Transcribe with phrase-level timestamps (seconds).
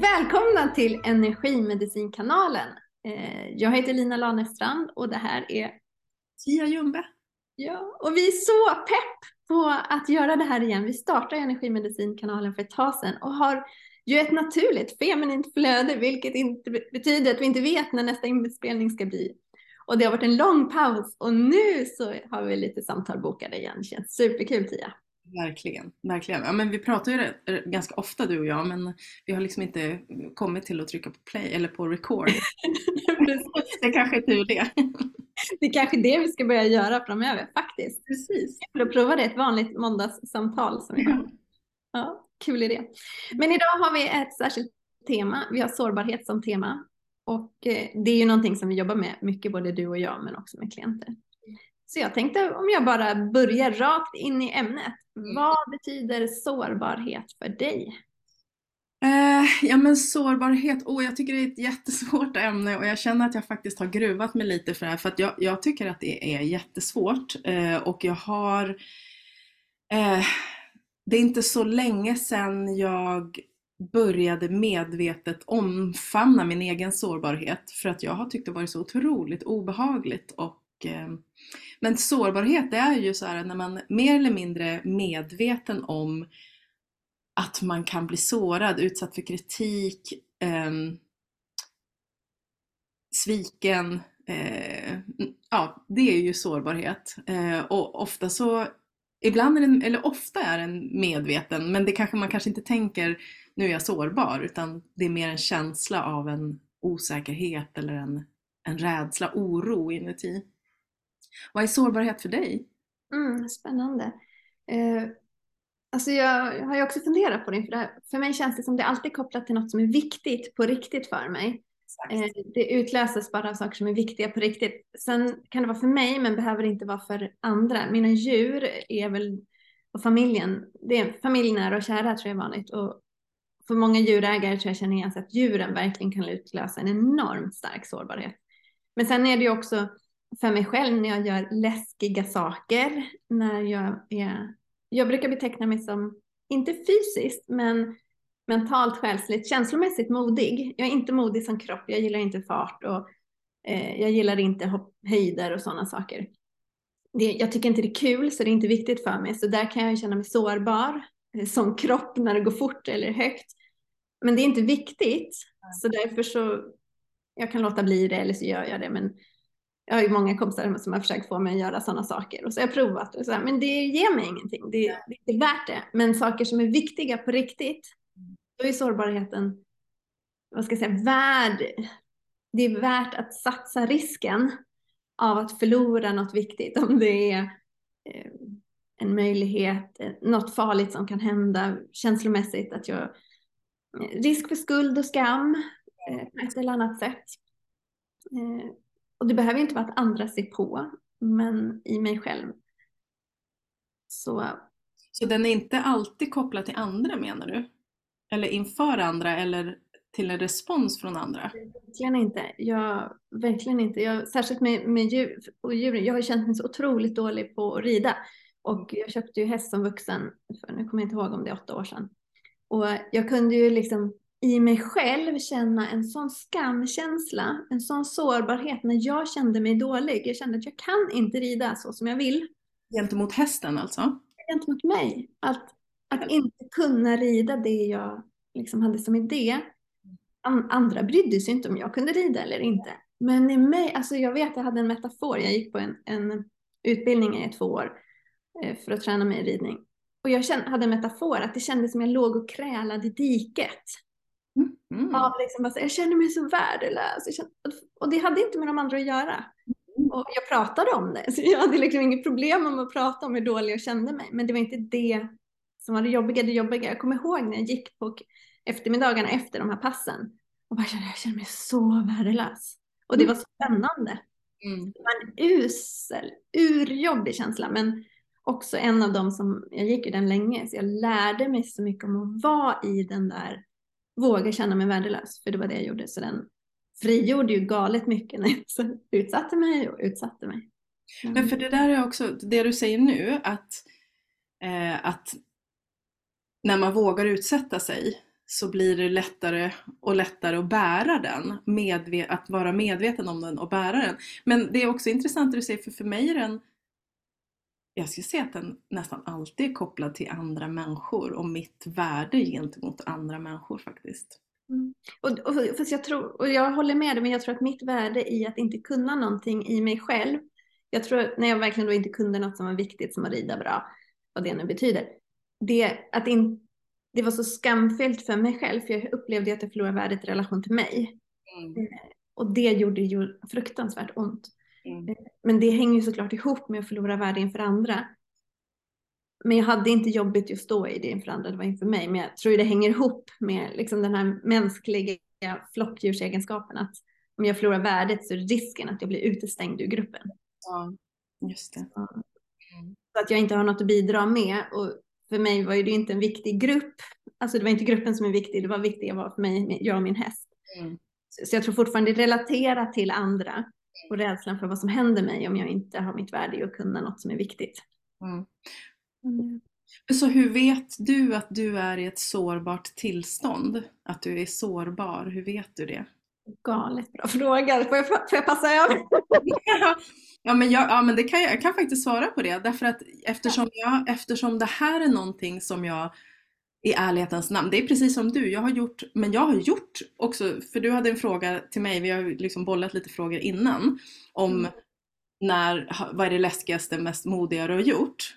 [0.00, 2.68] Välkomna till Energimedicinkanalen.
[3.08, 5.70] Eh, jag heter Lina Lanestrand och det här är
[6.44, 7.04] Tia Ljungberg.
[7.56, 10.84] Ja, och vi är så pepp på att göra det här igen.
[10.84, 13.64] Vi startade Energimedicinkanalen för ett tag sedan och har
[14.06, 18.90] ju ett naturligt feminint flöde, vilket inte betyder att vi inte vet när nästa inspelning
[18.90, 19.32] ska bli.
[19.86, 23.56] Och det har varit en lång paus och nu så har vi lite samtal bokade
[23.56, 23.76] igen.
[23.78, 24.92] Det känns superkul Tia.
[25.32, 26.42] Verkligen, verkligen.
[26.44, 27.32] Ja, men vi pratar ju
[27.66, 28.94] ganska ofta du och jag men
[29.26, 29.98] vi har liksom inte
[30.34, 32.28] kommit till att trycka på play eller på record.
[33.80, 34.70] det är kanske är tur det.
[35.60, 38.06] det är kanske det vi ska börja göra framöver faktiskt.
[38.06, 38.58] Precis.
[38.72, 41.30] För att prova det, ett vanligt måndagssamtal som vi har.
[41.92, 42.82] Ja, kul idé.
[43.32, 44.72] Men idag har vi ett särskilt
[45.06, 45.44] tema.
[45.50, 46.84] Vi har sårbarhet som tema.
[47.24, 50.24] Och eh, det är ju någonting som vi jobbar med mycket, både du och jag,
[50.24, 51.16] men också med klienter.
[51.92, 54.94] Så jag tänkte om jag bara börjar rakt in i ämnet.
[55.16, 55.34] Mm.
[55.34, 57.98] Vad betyder sårbarhet för dig?
[59.04, 63.26] Eh, ja men sårbarhet, oh, jag tycker det är ett jättesvårt ämne och jag känner
[63.26, 65.86] att jag faktiskt har gruvat mig lite för det här för att jag, jag tycker
[65.86, 68.68] att det är jättesvårt eh, och jag har
[69.92, 70.24] eh,
[71.06, 73.38] Det är inte så länge sedan jag
[73.92, 79.42] började medvetet omfamna min egen sårbarhet för att jag har tyckt det varit så otroligt
[79.42, 81.08] obehagligt och eh,
[81.80, 86.28] men sårbarhet det är ju så här när man mer eller mindre medveten om
[87.34, 90.70] att man kan bli sårad, utsatt för kritik, eh,
[93.14, 94.00] sviken.
[94.26, 94.98] Eh,
[95.50, 97.16] ja, det är ju sårbarhet.
[97.26, 98.66] Eh, och ofta så,
[99.20, 103.18] ibland är den, eller ofta är den medveten, men det kanske man kanske inte tänker
[103.54, 108.24] nu är jag sårbar, utan det är mer en känsla av en osäkerhet eller en,
[108.62, 110.42] en rädsla, oro inuti.
[111.52, 112.66] Vad är sårbarhet för dig?
[113.14, 114.04] Mm, spännande.
[114.70, 115.08] Eh,
[115.92, 117.98] alltså jag har ju också funderat på det inför det här.
[118.10, 120.62] För mig känns det som det alltid är kopplat till något som är viktigt på
[120.62, 121.62] riktigt för mig.
[122.10, 122.24] Eh,
[122.54, 124.90] det utlöses bara av saker som är viktiga på riktigt.
[124.98, 127.90] Sen kan det vara för mig men behöver inte vara för andra.
[127.90, 129.40] Mina djur är väl,
[129.92, 132.70] och familjen, det är familjnära och kära tror jag är vanligt.
[132.70, 133.00] Och
[133.66, 137.54] för många djurägare tror jag känner igen sig att djuren verkligen kan utlösa en enormt
[137.54, 138.34] stark sårbarhet.
[138.96, 139.88] Men sen är det ju också
[140.40, 144.54] för mig själv när jag gör läskiga saker, när jag är,
[144.88, 147.96] jag brukar beteckna mig som, inte fysiskt, men
[148.46, 150.74] mentalt, själsligt, känslomässigt modig.
[150.76, 153.08] Jag är inte modig som kropp, jag gillar inte fart och
[153.68, 156.26] eh, jag gillar inte hopp, höjder och sådana saker.
[157.12, 159.46] Det, jag tycker inte det är kul, så det är inte viktigt för mig, så
[159.46, 161.02] där kan jag känna mig sårbar
[161.38, 163.46] eh, som kropp när det går fort eller högt.
[164.24, 165.36] Men det är inte viktigt,
[165.82, 166.62] så därför så
[167.34, 168.90] jag kan låta bli det eller så gör jag det.
[168.90, 169.14] Men
[169.90, 172.54] jag har ju många kompisar som har försökt få mig att göra sådana saker och
[172.54, 174.70] så har jag provat och så här, men det ger mig ingenting.
[174.70, 175.82] Det, det är inte värt det.
[175.92, 177.86] Men saker som är viktiga på riktigt,
[178.58, 179.64] då är sårbarheten,
[180.50, 181.86] vad ska jag säga, värd.
[182.52, 184.52] Det är värt att satsa risken
[185.22, 187.42] av att förlora något viktigt om det är
[188.10, 188.30] eh,
[189.00, 193.08] en möjlighet, eh, något farligt som kan hända känslomässigt, att jag
[194.12, 195.62] risk för skuld och skam
[196.10, 197.24] eh, på ett eller annat sätt.
[199.20, 202.52] Och det behöver inte vara att andra ser på, men i mig själv.
[204.08, 204.44] Så,
[205.10, 207.70] så den är inte alltid kopplad till andra menar du?
[208.30, 209.78] Eller inför andra eller
[210.10, 211.50] till en respons från andra?
[211.54, 212.52] Verkligen inte.
[212.58, 214.00] Jag, verkligen inte.
[214.00, 216.04] Jag, särskilt med, med djur och djuren.
[216.04, 218.16] Jag har känt mig så otroligt dålig på att rida.
[218.62, 220.20] Och jag köpte ju häst som vuxen,
[220.60, 222.08] för nu kommer jag inte ihåg om det är åtta år sedan.
[222.68, 228.82] Och jag kunde ju liksom i mig själv känna en sån skamkänsla, en sån sårbarhet
[228.82, 230.22] när jag kände mig dålig.
[230.26, 232.48] Jag kände att jag kan inte rida så som jag vill.
[232.94, 234.20] Gentemot hästen alltså?
[234.52, 235.30] Gentemot mig.
[235.40, 235.74] Att,
[236.08, 238.22] att inte kunna rida det jag
[238.54, 239.60] liksom hade som idé.
[240.70, 242.90] Andra brydde sig inte om jag kunde rida eller inte.
[243.20, 246.44] Men i mig, alltså jag vet jag hade en metafor, jag gick på en, en
[246.82, 247.92] utbildning i två år
[248.64, 249.78] eh, för att träna mig i ridning.
[250.24, 253.84] Och jag hade en metafor att det kändes som jag låg och krälade i diket.
[254.94, 255.14] Mm.
[255.14, 257.36] Av liksom, alltså, jag känner mig så värdelös.
[257.36, 257.52] Känner,
[258.00, 259.44] och det hade inte med de andra att göra.
[259.98, 260.10] Mm.
[260.10, 263.34] Och jag pratade om det, så jag hade liksom inget problem med att prata om
[263.34, 264.28] hur dålig jag kände mig.
[264.32, 265.28] Men det var inte det
[265.78, 266.42] som var det jobbiga.
[266.42, 266.88] Det jobbiga.
[266.88, 268.16] Jag kommer ihåg när jag gick på
[268.64, 270.38] eftermiddagarna efter de här passen
[270.68, 272.76] och bara kände jag känner mig så värdelös.
[273.06, 274.18] Och det var så spännande.
[274.64, 274.92] Mm.
[274.92, 277.70] Det var en usel, urjobbig känsla.
[277.70, 278.04] Men
[278.42, 281.82] också en av dem som, jag gick ju den länge, så jag lärde mig så
[281.82, 283.64] mycket om att vara i den där
[284.20, 286.08] våga känna mig värdelös, för det var det jag gjorde.
[286.08, 286.46] Så den
[287.02, 290.68] frigjorde ju galet mycket när jag utsatte mig och utsatte mig.
[291.24, 291.34] Mm.
[291.34, 293.72] Men för det där är också, det du säger nu, att,
[294.62, 295.34] eh, att
[296.62, 302.26] när man vågar utsätta sig så blir det lättare och lättare att bära den, medve-
[302.28, 304.16] att vara medveten om den och bära den.
[304.44, 306.60] Men det är också intressant det du säger, för för mig är den
[308.00, 312.44] jag skulle säga att den nästan alltid är kopplad till andra människor och mitt värde
[312.44, 314.40] gentemot andra människor faktiskt.
[314.68, 314.94] Mm.
[315.20, 317.82] Och, och, fast jag, tror, och jag håller med dig, men jag tror att mitt
[317.82, 320.38] värde i att inte kunna någonting i mig själv,
[320.90, 323.56] jag tror när jag verkligen då inte kunde något som var viktigt som att rida
[323.56, 323.86] bra,
[324.32, 325.08] vad det nu betyder,
[325.60, 326.68] det, att in,
[327.12, 330.26] det var så skamfyllt för mig själv, för jag upplevde att jag förlorade värdet i
[330.26, 331.18] relation till mig.
[331.58, 331.76] Mm.
[331.76, 331.98] Eh,
[332.34, 334.48] och det gjorde ju fruktansvärt ont.
[334.84, 335.08] Mm.
[335.08, 338.08] Eh, men det hänger ju såklart ihop med att förlora värde inför andra.
[339.44, 342.08] Men jag hade inte jobbigt just då i det inför andra, det var inför mig.
[342.08, 345.18] Men jag tror det hänger ihop med liksom den här mänskliga
[345.74, 346.76] flockdjursegenskapen.
[346.76, 346.94] Att
[347.36, 350.30] om jag förlorar värdet så är risken att jag blir utestängd ur gruppen.
[350.66, 350.92] Ja,
[351.50, 351.86] just det.
[351.94, 352.96] Så, mm.
[353.12, 354.64] så att jag inte har något att bidra med.
[354.72, 354.92] Och
[355.28, 356.94] för mig var det inte en viktig grupp.
[357.38, 359.96] Alltså det var inte gruppen som är viktig, det var viktigt var för mig, jag
[359.96, 360.48] och min häst.
[360.78, 360.98] Mm.
[361.28, 363.64] Så, jag tror fortfarande relatera till andra
[364.10, 366.72] och rädslan för vad som händer mig om jag inte har mitt värde i att
[366.72, 367.82] kunna något som är viktigt.
[368.22, 368.46] Mm.
[369.24, 369.60] Mm.
[370.12, 373.82] Så hur vet du att du är i ett sårbart tillstånd?
[374.04, 376.04] Att du är sårbar, hur vet du det?
[376.62, 378.98] Galet bra fråga, får jag, får jag passa över?
[380.42, 382.86] ja, men jag, ja men det kan jag, jag kan faktiskt svara på det därför
[382.86, 386.12] att eftersom, jag, eftersom det här är någonting som jag
[386.82, 387.70] i ärlighetens namn.
[387.70, 390.90] Det är precis som du, jag har gjort, men jag har gjort också, för du
[390.90, 393.98] hade en fråga till mig, vi har liksom bollat lite frågor innan,
[394.32, 394.72] om mm.
[395.40, 398.36] när, vad är det läskigaste, mest modiga du har gjort?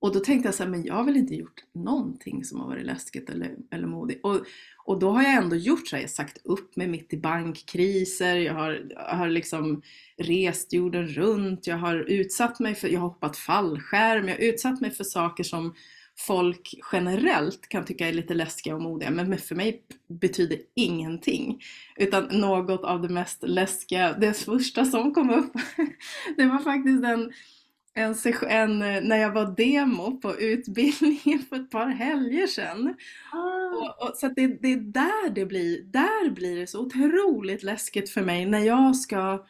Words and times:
Och 0.00 0.12
då 0.14 0.20
tänkte 0.20 0.48
jag 0.48 0.54
så 0.54 0.62
här, 0.62 0.70
men 0.70 0.84
jag 0.84 0.94
har 0.94 1.04
väl 1.04 1.16
inte 1.16 1.34
gjort 1.34 1.64
någonting 1.74 2.44
som 2.44 2.60
har 2.60 2.66
varit 2.66 2.86
läskigt 2.86 3.30
eller, 3.30 3.56
eller 3.70 3.86
modigt. 3.86 4.24
Och, 4.24 4.40
och 4.84 4.98
då 4.98 5.10
har 5.10 5.22
jag 5.22 5.32
ändå 5.32 5.56
gjort 5.56 5.88
så 5.88 5.96
här, 5.96 6.02
jag 6.02 6.08
har 6.08 6.12
sagt 6.12 6.38
upp 6.44 6.76
mig 6.76 6.86
mitt 6.88 7.12
i 7.12 7.16
bankkriser, 7.16 8.36
jag 8.36 8.54
har, 8.54 8.86
jag 8.90 9.16
har 9.16 9.28
liksom 9.28 9.82
rest 10.16 10.72
jorden 10.72 11.08
runt, 11.08 11.66
jag 11.66 11.76
har 11.76 11.96
utsatt 11.96 12.60
mig 12.60 12.74
för, 12.74 12.88
jag 12.88 13.00
har 13.00 13.08
hoppat 13.08 13.36
fallskärm, 13.36 14.28
jag 14.28 14.34
har 14.34 14.42
utsatt 14.42 14.80
mig 14.80 14.90
för 14.90 15.04
saker 15.04 15.44
som 15.44 15.74
folk 16.18 16.74
generellt 16.92 17.68
kan 17.68 17.84
tycka 17.84 18.08
är 18.08 18.12
lite 18.12 18.34
läskiga 18.34 18.74
och 18.74 18.82
modiga 18.82 19.10
men 19.10 19.38
för 19.38 19.54
mig 19.54 19.82
betyder 20.08 20.58
ingenting. 20.74 21.62
Utan 21.96 22.24
något 22.24 22.84
av 22.84 23.02
det 23.02 23.08
mest 23.08 23.42
läskiga, 23.42 24.12
det 24.12 24.34
första 24.34 24.84
som 24.84 25.14
kom 25.14 25.30
upp, 25.30 25.52
det 26.36 26.46
var 26.46 26.58
faktiskt 26.58 27.04
en, 27.04 27.32
en, 27.94 28.14
en, 28.48 28.78
när 29.08 29.16
jag 29.16 29.32
var 29.32 29.56
demo 29.56 30.20
på 30.20 30.36
utbildningen 30.36 31.42
för 31.48 31.56
ett 31.56 31.70
par 31.70 31.88
helger 31.88 32.46
sedan. 32.46 32.94
Ah. 33.32 33.76
Och, 33.76 34.08
och, 34.08 34.16
så 34.16 34.28
det, 34.28 34.46
det 34.46 34.72
är 34.72 34.76
där 34.76 35.30
det 35.30 35.46
blir, 35.46 35.82
där 35.82 36.30
blir 36.30 36.56
det 36.56 36.66
så 36.66 36.80
otroligt 36.80 37.62
läskigt 37.62 38.10
för 38.10 38.22
mig 38.22 38.46
när 38.46 38.60
jag 38.60 38.96
ska 38.96 39.46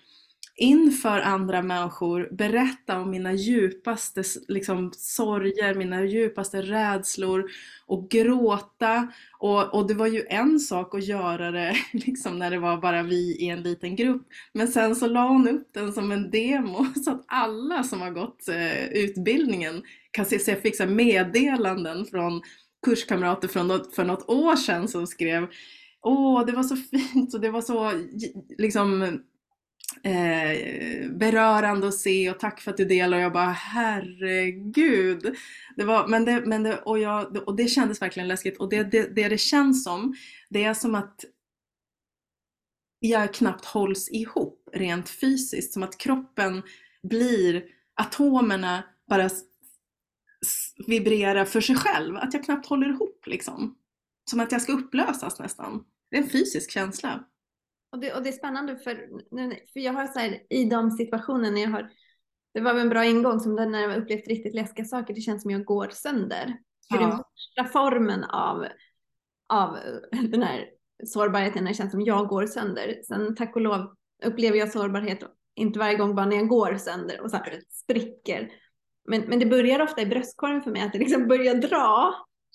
inför 0.56 1.20
andra 1.20 1.62
människor 1.62 2.28
berätta 2.32 3.00
om 3.00 3.10
mina 3.10 3.32
djupaste 3.32 4.22
liksom, 4.48 4.92
sorger, 4.96 5.74
mina 5.74 6.04
djupaste 6.04 6.62
rädslor 6.62 7.50
och 7.86 8.10
gråta. 8.10 9.08
Och, 9.38 9.74
och 9.74 9.88
det 9.88 9.94
var 9.94 10.06
ju 10.06 10.24
en 10.28 10.60
sak 10.60 10.94
att 10.94 11.06
göra 11.06 11.50
det 11.50 11.76
liksom, 11.92 12.38
när 12.38 12.50
det 12.50 12.58
var 12.58 12.76
bara 12.76 13.02
vi 13.02 13.36
i 13.40 13.48
en 13.48 13.62
liten 13.62 13.96
grupp. 13.96 14.26
Men 14.52 14.68
sen 14.68 14.96
så 14.96 15.06
la 15.06 15.28
hon 15.28 15.48
upp 15.48 15.68
den 15.74 15.92
som 15.92 16.12
en 16.12 16.30
demo 16.30 16.86
så 17.04 17.10
att 17.10 17.24
alla 17.26 17.82
som 17.82 18.00
har 18.00 18.10
gått 18.10 18.48
eh, 18.48 18.84
utbildningen 18.88 19.82
kan 20.10 20.26
se, 20.26 20.38
så 20.38 20.50
jag 20.50 20.60
fick 20.60 20.88
meddelanden 20.88 22.06
från 22.06 22.42
kurskamrater 22.86 23.48
från 23.48 23.68
något, 23.68 23.94
för 23.94 24.04
något 24.04 24.28
år 24.28 24.56
sedan 24.56 24.88
som 24.88 25.06
skrev 25.06 25.46
Åh, 26.04 26.46
det 26.46 26.52
var 26.52 26.62
så 26.62 26.76
fint 26.76 27.34
och 27.34 27.40
det 27.40 27.50
var 27.50 27.60
så 27.60 27.92
liksom 28.58 29.18
eh, 30.02 31.10
berörande 31.10 31.88
att 31.88 31.94
se 31.94 32.30
och 32.30 32.38
tack 32.38 32.60
för 32.60 32.70
att 32.70 32.76
du 32.76 32.84
delar 32.84 33.16
och 33.16 33.22
jag 33.22 33.32
bara 33.32 33.50
herregud. 33.52 35.36
Det 35.76 35.84
var, 35.84 36.08
men 36.08 36.24
det, 36.24 36.42
men 36.46 36.62
det, 36.62 36.78
och, 36.78 36.98
jag, 36.98 37.48
och 37.48 37.56
det 37.56 37.68
kändes 37.68 38.02
verkligen 38.02 38.28
läskigt 38.28 38.58
och 38.58 38.68
det, 38.70 38.82
det, 38.82 39.14
det 39.14 39.28
det 39.28 39.38
känns 39.38 39.84
som, 39.84 40.14
det 40.50 40.64
är 40.64 40.74
som 40.74 40.94
att 40.94 41.24
jag 42.98 43.34
knappt 43.34 43.64
hålls 43.64 44.10
ihop 44.10 44.68
rent 44.72 45.08
fysiskt, 45.08 45.72
som 45.72 45.82
att 45.82 45.98
kroppen 45.98 46.62
blir, 47.02 47.64
atomerna 47.94 48.84
bara 49.08 49.30
vibrerar 50.86 51.44
för 51.44 51.60
sig 51.60 51.76
själv, 51.76 52.16
att 52.16 52.34
jag 52.34 52.44
knappt 52.44 52.66
håller 52.66 52.88
ihop 52.88 53.26
liksom. 53.26 53.78
Som 54.30 54.40
att 54.40 54.52
jag 54.52 54.62
ska 54.62 54.72
upplösas 54.72 55.38
nästan. 55.38 55.84
Det 56.10 56.16
är 56.16 56.22
en 56.22 56.28
fysisk 56.28 56.70
känsla. 56.70 57.24
Och 57.92 57.98
det, 57.98 58.14
och 58.14 58.22
det 58.22 58.28
är 58.28 58.32
spännande 58.32 58.76
för, 58.76 59.08
för 59.72 59.80
jag 59.80 59.92
har 59.92 60.06
så 60.06 60.18
här, 60.18 60.42
i 60.50 60.64
de 60.64 60.90
situationerna 60.90 61.58
jag 61.58 61.70
har, 61.70 61.90
det 62.54 62.60
var 62.60 62.72
väl 62.74 62.82
en 62.82 62.88
bra 62.88 63.04
ingång 63.04 63.40
som 63.40 63.54
när 63.54 63.82
jag 63.82 63.98
upplevt 63.98 64.28
riktigt 64.28 64.54
läskiga 64.54 64.84
saker, 64.84 65.14
det 65.14 65.20
känns 65.20 65.42
som 65.42 65.50
jag 65.50 65.64
går 65.64 65.88
sönder. 65.88 66.56
För 66.90 67.00
ja. 67.00 67.00
den 67.00 67.10
första 67.10 67.72
formen 67.72 68.24
av, 68.24 68.66
av 69.48 69.78
den 70.30 70.42
här 70.42 70.68
sårbarheten, 71.06 71.64
det 71.64 71.74
känns 71.74 71.90
som 71.90 72.00
jag 72.00 72.28
går 72.28 72.46
sönder. 72.46 73.00
Sen 73.06 73.34
tack 73.36 73.56
och 73.56 73.62
lov 73.62 73.94
upplever 74.24 74.58
jag 74.58 74.72
sårbarhet, 74.72 75.22
inte 75.54 75.78
varje 75.78 75.96
gång 75.96 76.14
bara 76.14 76.26
när 76.26 76.36
jag 76.36 76.48
går 76.48 76.76
sönder 76.76 77.20
och 77.20 77.30
så 77.30 77.36
här, 77.36 77.60
spricker. 77.68 78.52
Men, 79.08 79.20
men 79.20 79.38
det 79.38 79.46
börjar 79.46 79.80
ofta 79.80 80.02
i 80.02 80.06
bröstkorgen 80.06 80.62
för 80.62 80.70
mig, 80.70 80.82
att 80.82 80.92
det 80.92 80.98
liksom 80.98 81.28
börjar 81.28 81.54
dra. 81.54 82.14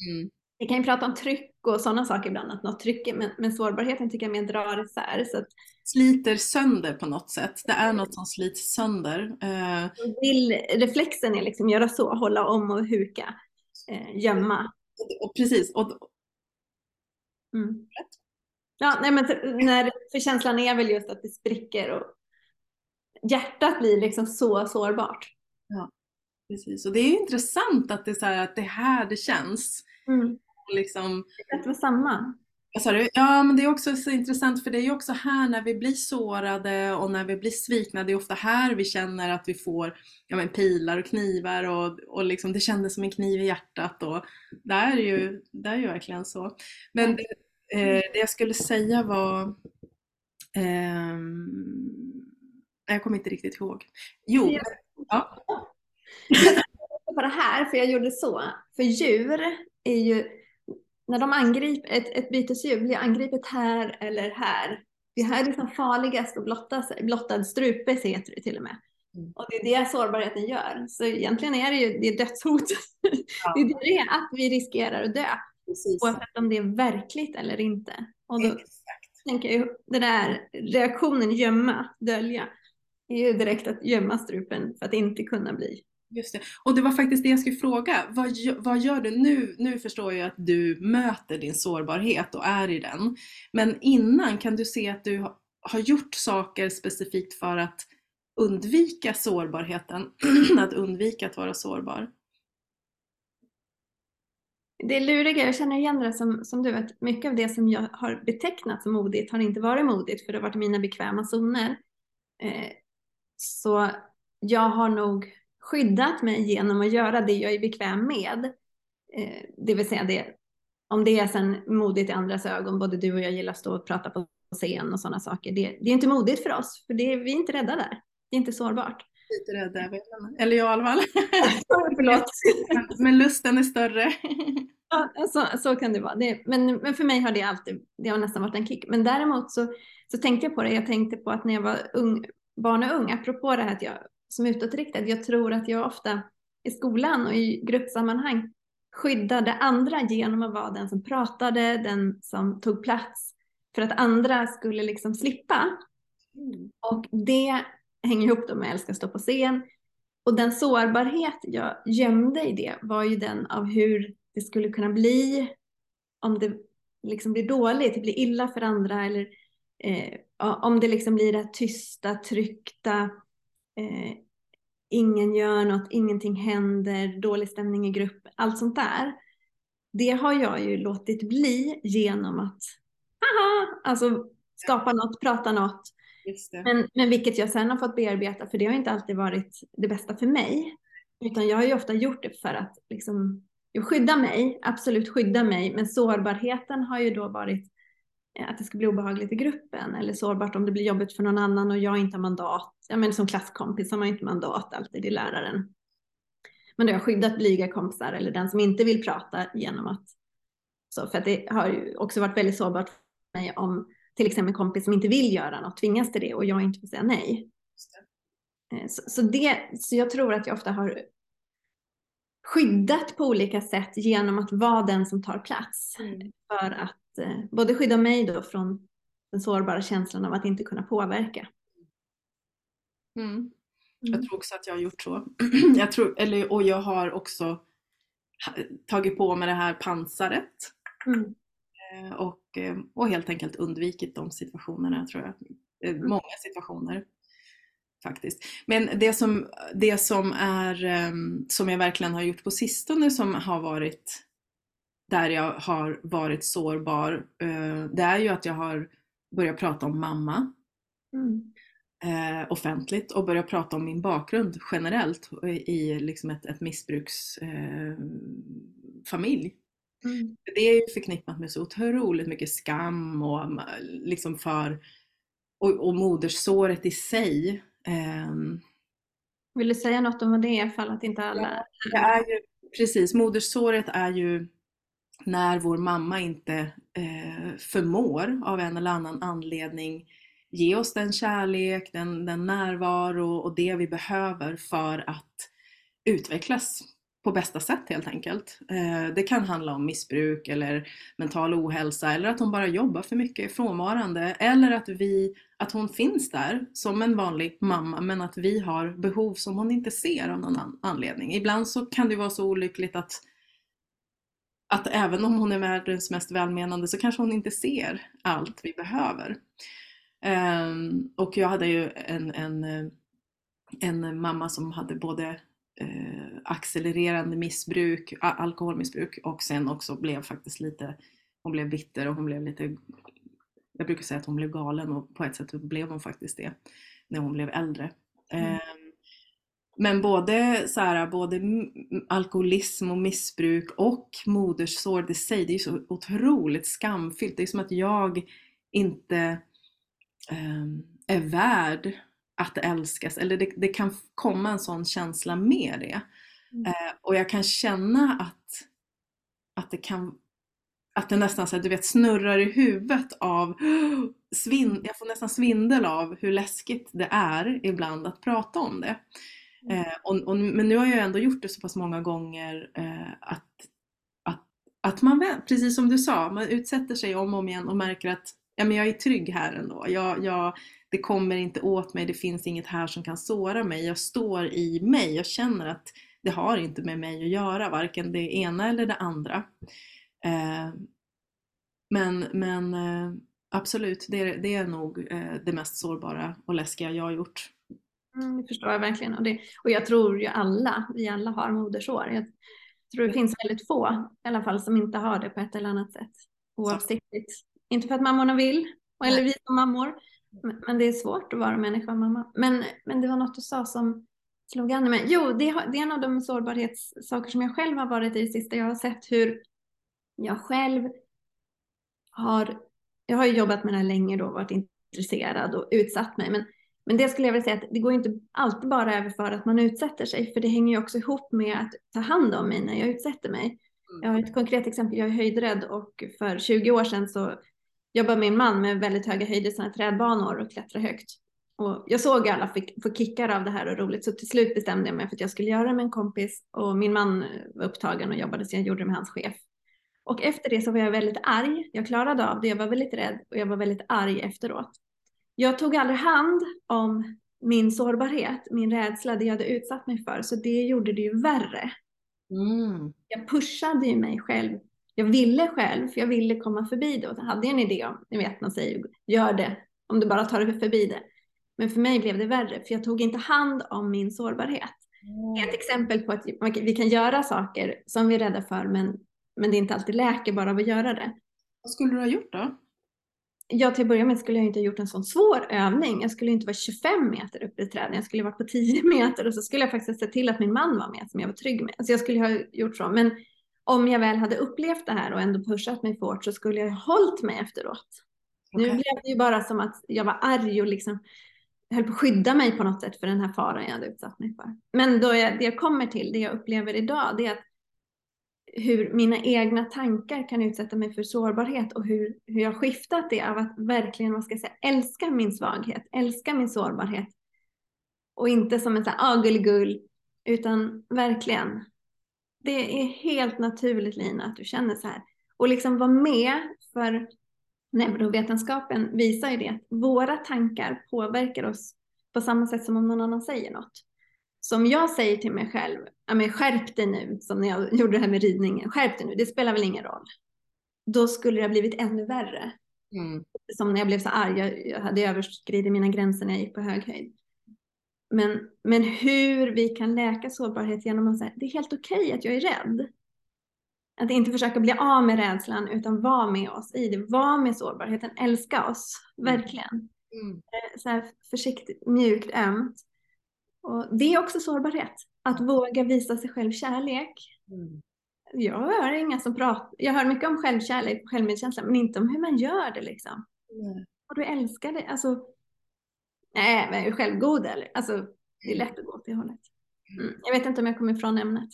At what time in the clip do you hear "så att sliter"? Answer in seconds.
5.31-6.35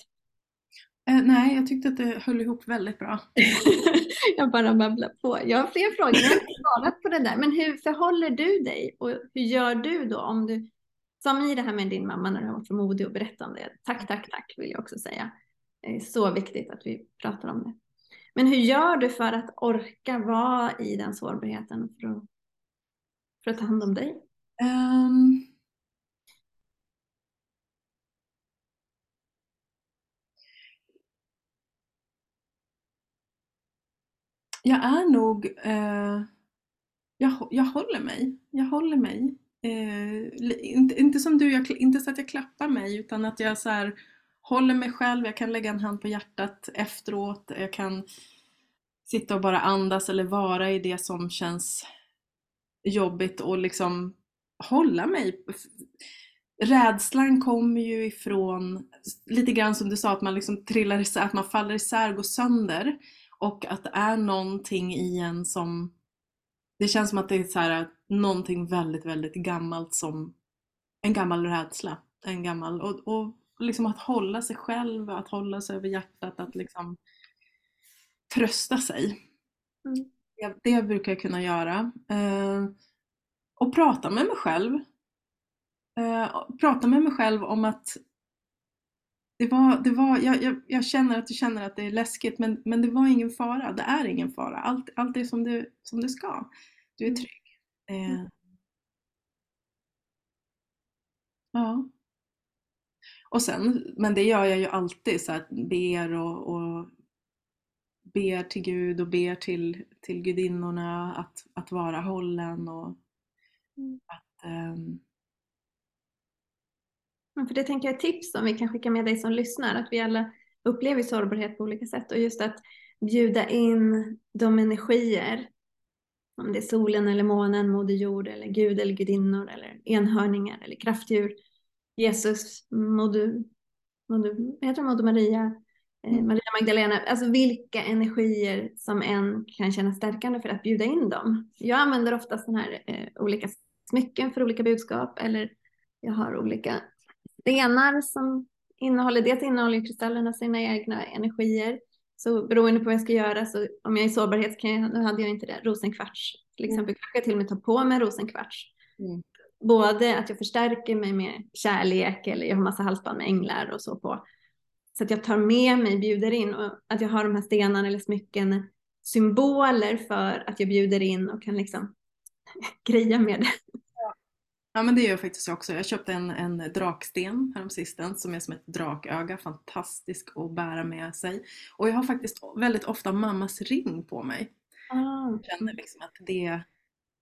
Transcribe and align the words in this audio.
Eh, 1.10 1.22
nej, 1.24 1.56
jag 1.56 1.68
tyckte 1.68 1.88
att 1.88 1.98
det 1.98 2.20
höll 2.20 2.42
ihop 2.42 2.68
väldigt 2.68 3.00
bra. 3.00 3.20
jag 4.38 4.52
bara 4.52 4.74
babblar 4.74 5.10
på. 5.10 5.40
Jag 5.46 5.58
har 5.58 5.68
fler 5.68 5.96
frågor, 5.96 6.16
jag 6.16 6.30
har 6.30 6.36
inte 6.36 6.54
svarat 6.62 7.02
på 7.02 7.10
det 7.10 7.20
där. 7.20 7.38
Men 7.38 7.52
hur 7.52 7.78
förhåller 7.78 8.30
du 8.30 8.60
dig 8.60 8.96
och 9.00 9.10
hur 9.10 9.42
gör 9.42 9.76
du 9.76 10.06
då 10.06 10.20
om 10.20 10.48
du, 10.48 10.70
som 11.24 11.42
i 11.42 11.56
det 11.56 11.62
här 11.62 11.74
med 11.74 11.90
din 11.90 12.08
mamma 12.08 12.30
när 12.30 12.42
du 12.42 12.46
har 12.48 12.54
varit 12.54 12.68
så 12.68 12.74
modig 12.74 13.08
och 13.08 13.14
berättat 13.14 13.48
om 13.48 13.54
det. 13.54 13.70
Tack, 13.84 14.08
tack, 14.08 14.30
tack 14.32 14.54
vill 14.58 14.72
jag 14.72 14.80
också 14.80 15.00
säga. 15.00 15.32
Det 15.82 15.96
är 15.96 16.00
så 16.00 16.32
viktigt 16.32 16.70
att 16.70 16.82
vi 16.86 17.08
pratar 17.22 17.50
om 17.50 17.64
det. 17.64 17.74
Men 18.36 18.48
hur 18.48 18.58
gör 18.58 18.98
du 18.98 19.10
för 19.10 19.34
att 19.34 19.54
orka 19.58 20.20
vara 20.20 20.72
i 20.80 20.96
den 20.96 21.14
sårbarheten 21.14 21.96
för 22.00 22.08
att, 22.08 22.24
för 23.44 23.52
att 23.52 23.58
ta 23.58 23.66
hand 23.66 23.84
om 23.84 23.94
dig? 23.94 24.22
Um... 24.64 25.48
Jag 34.66 34.86
är 34.86 35.12
nog, 35.12 35.46
eh, 35.64 36.22
jag, 37.18 37.48
jag 37.52 37.64
håller 37.64 38.00
mig. 38.00 38.40
Jag 38.50 38.66
håller 38.66 38.98
mig. 38.98 39.38
Eh, 39.64 40.24
inte, 40.62 41.00
inte 41.00 41.20
som 41.20 41.38
du, 41.38 41.52
jag, 41.52 41.72
inte 41.72 42.00
så 42.00 42.10
att 42.10 42.18
jag 42.18 42.28
klappar 42.28 42.68
mig 42.68 42.98
utan 42.98 43.26
att 43.26 43.40
jag 43.40 43.58
så 43.58 43.70
här, 43.70 43.94
håller 44.42 44.74
mig 44.74 44.92
själv. 44.92 45.26
Jag 45.26 45.38
kan 45.38 45.52
lägga 45.52 45.70
en 45.70 45.80
hand 45.80 46.02
på 46.02 46.08
hjärtat 46.08 46.70
efteråt. 46.74 47.52
Jag 47.60 47.74
kan 47.74 48.04
sitta 49.06 49.36
och 49.36 49.42
bara 49.42 49.60
andas 49.60 50.10
eller 50.10 50.24
vara 50.24 50.72
i 50.72 50.80
det 50.80 50.98
som 50.98 51.30
känns 51.30 51.86
jobbigt 52.84 53.42
och 53.42 53.58
liksom 53.58 54.16
hålla 54.70 55.08
mig. 55.08 55.46
Rädslan 56.64 57.42
kommer 57.42 57.82
ju 57.82 58.06
ifrån, 58.06 58.88
lite 59.26 59.52
grann 59.52 59.76
som 59.76 59.90
du 59.90 59.98
sa, 59.98 60.12
att 60.12 60.22
man 60.22 60.36
liksom 60.36 60.66
trillar 60.66 61.00
isär, 61.00 61.22
att 61.22 61.34
man 61.34 61.50
faller 61.50 61.76
isär, 61.76 62.14
går 62.14 62.24
sönder. 62.24 62.98
Och 63.40 63.66
att 63.66 63.84
det 63.84 63.92
är 63.94 64.18
någonting 64.18 64.94
i 64.94 65.20
en 65.20 65.46
som... 65.46 65.94
Det 66.80 66.88
känns 66.88 67.10
som 67.10 67.20
att 67.20 67.30
det 67.30 67.36
är 67.36 67.44
så 67.44 67.60
här, 67.60 67.88
någonting 68.22 68.66
väldigt, 68.66 69.06
väldigt 69.06 69.34
gammalt 69.34 69.94
som 69.94 70.34
en 71.02 71.14
gammal 71.14 71.46
rädsla. 71.46 71.98
En 72.26 72.44
gammal, 72.44 72.82
och, 72.82 73.08
och 73.08 73.38
liksom 73.60 73.86
att 73.86 74.00
hålla 74.00 74.42
sig 74.42 74.56
själv, 74.56 75.10
att 75.10 75.28
hålla 75.28 75.62
sig 75.62 75.76
över 75.76 75.88
hjärtat, 75.88 76.40
att 76.40 76.56
liksom 76.56 76.98
trösta 78.36 78.78
sig. 78.78 79.30
Mm. 79.86 80.12
Det, 80.36 80.56
det, 80.64 80.84
brukar 80.84 81.12
jag 81.12 81.22
kunna 81.22 81.42
göra. 81.42 81.92
Eh, 82.10 82.66
och 83.56 83.76
prata 83.76 84.10
med 84.10 84.26
mig 84.26 84.36
själv. 84.36 84.80
Eh, 86.00 86.48
prata 86.60 86.88
med 86.88 87.04
mig 87.04 87.12
själv 87.12 87.44
om 87.44 87.66
att 87.66 87.98
det 89.38 89.48
var, 89.48 89.84
det 89.84 89.92
var, 89.92 90.20
jag, 90.20 90.44
jag, 90.44 90.62
jag, 90.68 90.86
känner 90.86 91.20
att 91.20 91.28
du 91.28 91.34
känner 91.34 91.66
att 91.66 91.76
det 91.76 91.84
är 91.84 91.92
läskigt 91.92 92.40
men, 92.40 92.62
men 92.66 92.82
det 92.82 92.92
var 92.92 93.08
ingen 93.08 93.30
fara. 93.30 93.72
Det 93.72 93.82
är 93.82 94.06
ingen 94.06 94.32
fara. 94.32 94.58
Allt, 94.58 94.90
allt 94.96 95.18
är 95.18 95.24
som 95.24 95.44
det, 95.44 95.66
som 95.84 96.02
det 96.02 96.10
ska. 96.10 96.50
Du 96.96 97.06
är 97.06 97.10
mm. 97.10 97.16
trygg. 97.16 97.43
Eh. 97.94 98.12
Mm. 98.12 98.30
Ja. 101.52 101.90
Och 103.30 103.42
sen, 103.42 103.94
men 103.98 104.14
det 104.14 104.24
gör 104.24 104.46
jag 104.46 104.60
ju 104.60 104.66
alltid 104.66 105.22
så 105.22 105.32
att 105.32 105.50
ber 105.50 106.14
och, 106.14 106.54
och 106.54 106.90
ber 108.14 108.44
till 108.44 108.62
Gud 108.62 109.02
och 109.02 109.08
ber 109.08 109.36
till, 109.36 109.86
till 110.02 110.22
gudinnorna 110.22 111.14
att, 111.16 111.46
att 111.54 111.72
vara 111.72 112.02
hållen 112.02 112.68
och 112.68 112.98
mm. 113.78 114.00
att 114.06 114.46
um... 114.46 115.00
För 117.48 117.56
det 117.56 117.64
tänker 117.64 117.88
jag 117.88 117.94
är 117.94 117.98
ett 117.98 118.14
tips 118.14 118.32
som 118.32 118.46
vi 118.46 118.58
kan 118.58 118.70
skicka 118.70 118.92
med 118.92 119.06
dig 119.06 119.18
som 119.18 119.32
lyssnar, 119.32 119.76
att 119.76 119.88
vi 119.92 120.00
alla 120.00 120.32
upplever 120.64 121.04
sårbarhet 121.04 121.58
på 121.58 121.64
olika 121.64 121.86
sätt 121.86 122.12
och 122.12 122.20
just 122.20 122.42
att 122.42 122.56
bjuda 123.02 123.50
in 123.50 124.20
de 124.34 124.60
energier, 124.60 125.50
om 126.38 126.54
det 126.54 126.60
är 126.60 126.62
solen 126.62 127.08
eller 127.08 127.24
månen, 127.24 127.70
moder 127.70 127.94
jord 127.94 128.28
eller 128.28 128.48
gud 128.48 128.80
eller 128.80 128.94
gudinnor 128.94 129.50
eller 129.50 129.82
enhörningar 129.86 130.60
eller 130.66 130.76
kraftdjur, 130.76 131.34
Jesus, 131.96 132.68
moder, 132.72 133.44
moder, 134.10 134.66
heter 134.66 134.82
Moder 134.82 135.04
Maria, 135.04 135.56
Eh, 136.08 136.14
mm. 136.14 136.28
Maria 136.28 136.42
Magdalena, 136.60 137.00
alltså 137.00 137.32
vilka 137.32 137.84
energier 137.84 138.72
som 138.78 139.02
än 139.02 139.46
kan 139.58 139.72
kännas 139.72 139.98
stärkande 139.98 140.42
för 140.42 140.50
att 140.50 140.64
bjuda 140.64 140.86
in 140.86 141.10
dem. 141.10 141.52
Jag 141.58 141.80
använder 141.80 142.14
ofta 142.14 142.38
sådana 142.38 142.60
här 142.62 142.84
eh, 142.88 143.08
olika 143.16 143.50
smycken 143.90 144.32
för 144.32 144.44
olika 144.44 144.64
budskap 144.64 145.20
eller 145.20 145.50
jag 146.00 146.14
har 146.14 146.38
olika 146.38 146.82
stenar 147.42 148.02
som 148.02 148.48
innehåller, 148.78 149.22
dels 149.22 149.44
innehåller 149.44 149.86
kristallerna 149.86 150.34
sina 150.34 150.62
egna 150.62 151.04
energier. 151.04 151.80
Så 152.24 152.48
beroende 152.48 152.80
på 152.80 152.86
vad 152.86 152.94
jag 152.94 153.02
ska 153.02 153.14
göra, 153.14 153.46
så 153.46 153.68
om 153.84 153.98
jag 153.98 154.06
är 154.06 154.10
i 154.10 154.14
sårbarhet 154.14 154.60
kan 154.60 154.72
jag, 154.72 154.94
nu 154.94 155.04
hade 155.04 155.22
jag 155.22 155.30
inte 155.30 155.46
det, 155.46 155.62
rosenkvarts 155.64 156.34
till 156.58 156.66
mm. 156.66 156.74
exempel, 156.74 156.92
mm. 156.92 156.96
kan 156.96 157.12
jag 157.14 157.24
till 157.24 157.34
och 157.34 157.38
med 157.38 157.48
ta 157.48 157.56
på 157.56 157.84
mig 157.84 158.00
rosenkvarts. 158.00 158.66
Mm. 159.00 159.22
Både 159.68 160.20
att 160.20 160.30
jag 160.30 160.38
förstärker 160.38 160.96
mig 160.96 161.14
med 161.14 161.50
kärlek 161.54 162.28
eller 162.28 162.46
jag 162.46 162.56
har 162.56 162.64
massa 162.64 162.84
halsband 162.84 163.18
med 163.18 163.28
änglar 163.28 163.72
och 163.74 163.82
så 163.82 163.96
på. 163.96 164.26
Så 164.98 165.04
att 165.04 165.10
jag 165.10 165.24
tar 165.24 165.38
med 165.38 165.78
mig, 165.78 166.00
bjuder 166.00 166.32
in 166.32 166.54
och 166.54 166.80
att 166.88 167.02
jag 167.02 167.10
har 167.10 167.24
de 167.24 167.36
här 167.36 167.42
stenarna 167.42 167.88
eller 167.88 168.00
smycken 168.00 168.70
symboler 169.04 169.98
för 169.98 170.50
att 170.50 170.60
jag 170.60 170.70
bjuder 170.70 171.02
in 171.02 171.30
och 171.30 171.44
kan 171.44 171.58
liksom 171.58 171.96
greja 172.90 173.20
med 173.20 173.40
det. 173.40 173.73
Ja 174.76 174.84
men 174.84 174.96
det 174.96 175.02
gör 175.02 175.10
jag 175.10 175.20
faktiskt 175.20 175.50
också. 175.50 175.74
Jag 175.74 175.86
köpte 175.86 176.14
en, 176.14 176.30
en 176.30 176.58
draksten 176.74 177.54
häromsistens 177.56 178.22
som 178.22 178.34
är 178.34 178.40
som 178.40 178.54
ett 178.54 178.66
draköga, 178.66 179.38
fantastisk 179.38 180.30
att 180.36 180.52
bära 180.52 180.84
med 180.84 181.16
sig. 181.16 181.44
Och 181.78 181.90
jag 181.90 181.94
har 181.94 182.04
faktiskt 182.04 182.40
väldigt 182.56 182.84
ofta 182.84 183.12
mammas 183.12 183.62
ring 183.62 184.04
på 184.04 184.24
mig. 184.24 184.54
Ah. 184.90 185.30
Jag 185.30 185.46
känner 185.46 185.74
liksom 185.74 186.02
att 186.02 186.18
det 186.20 186.62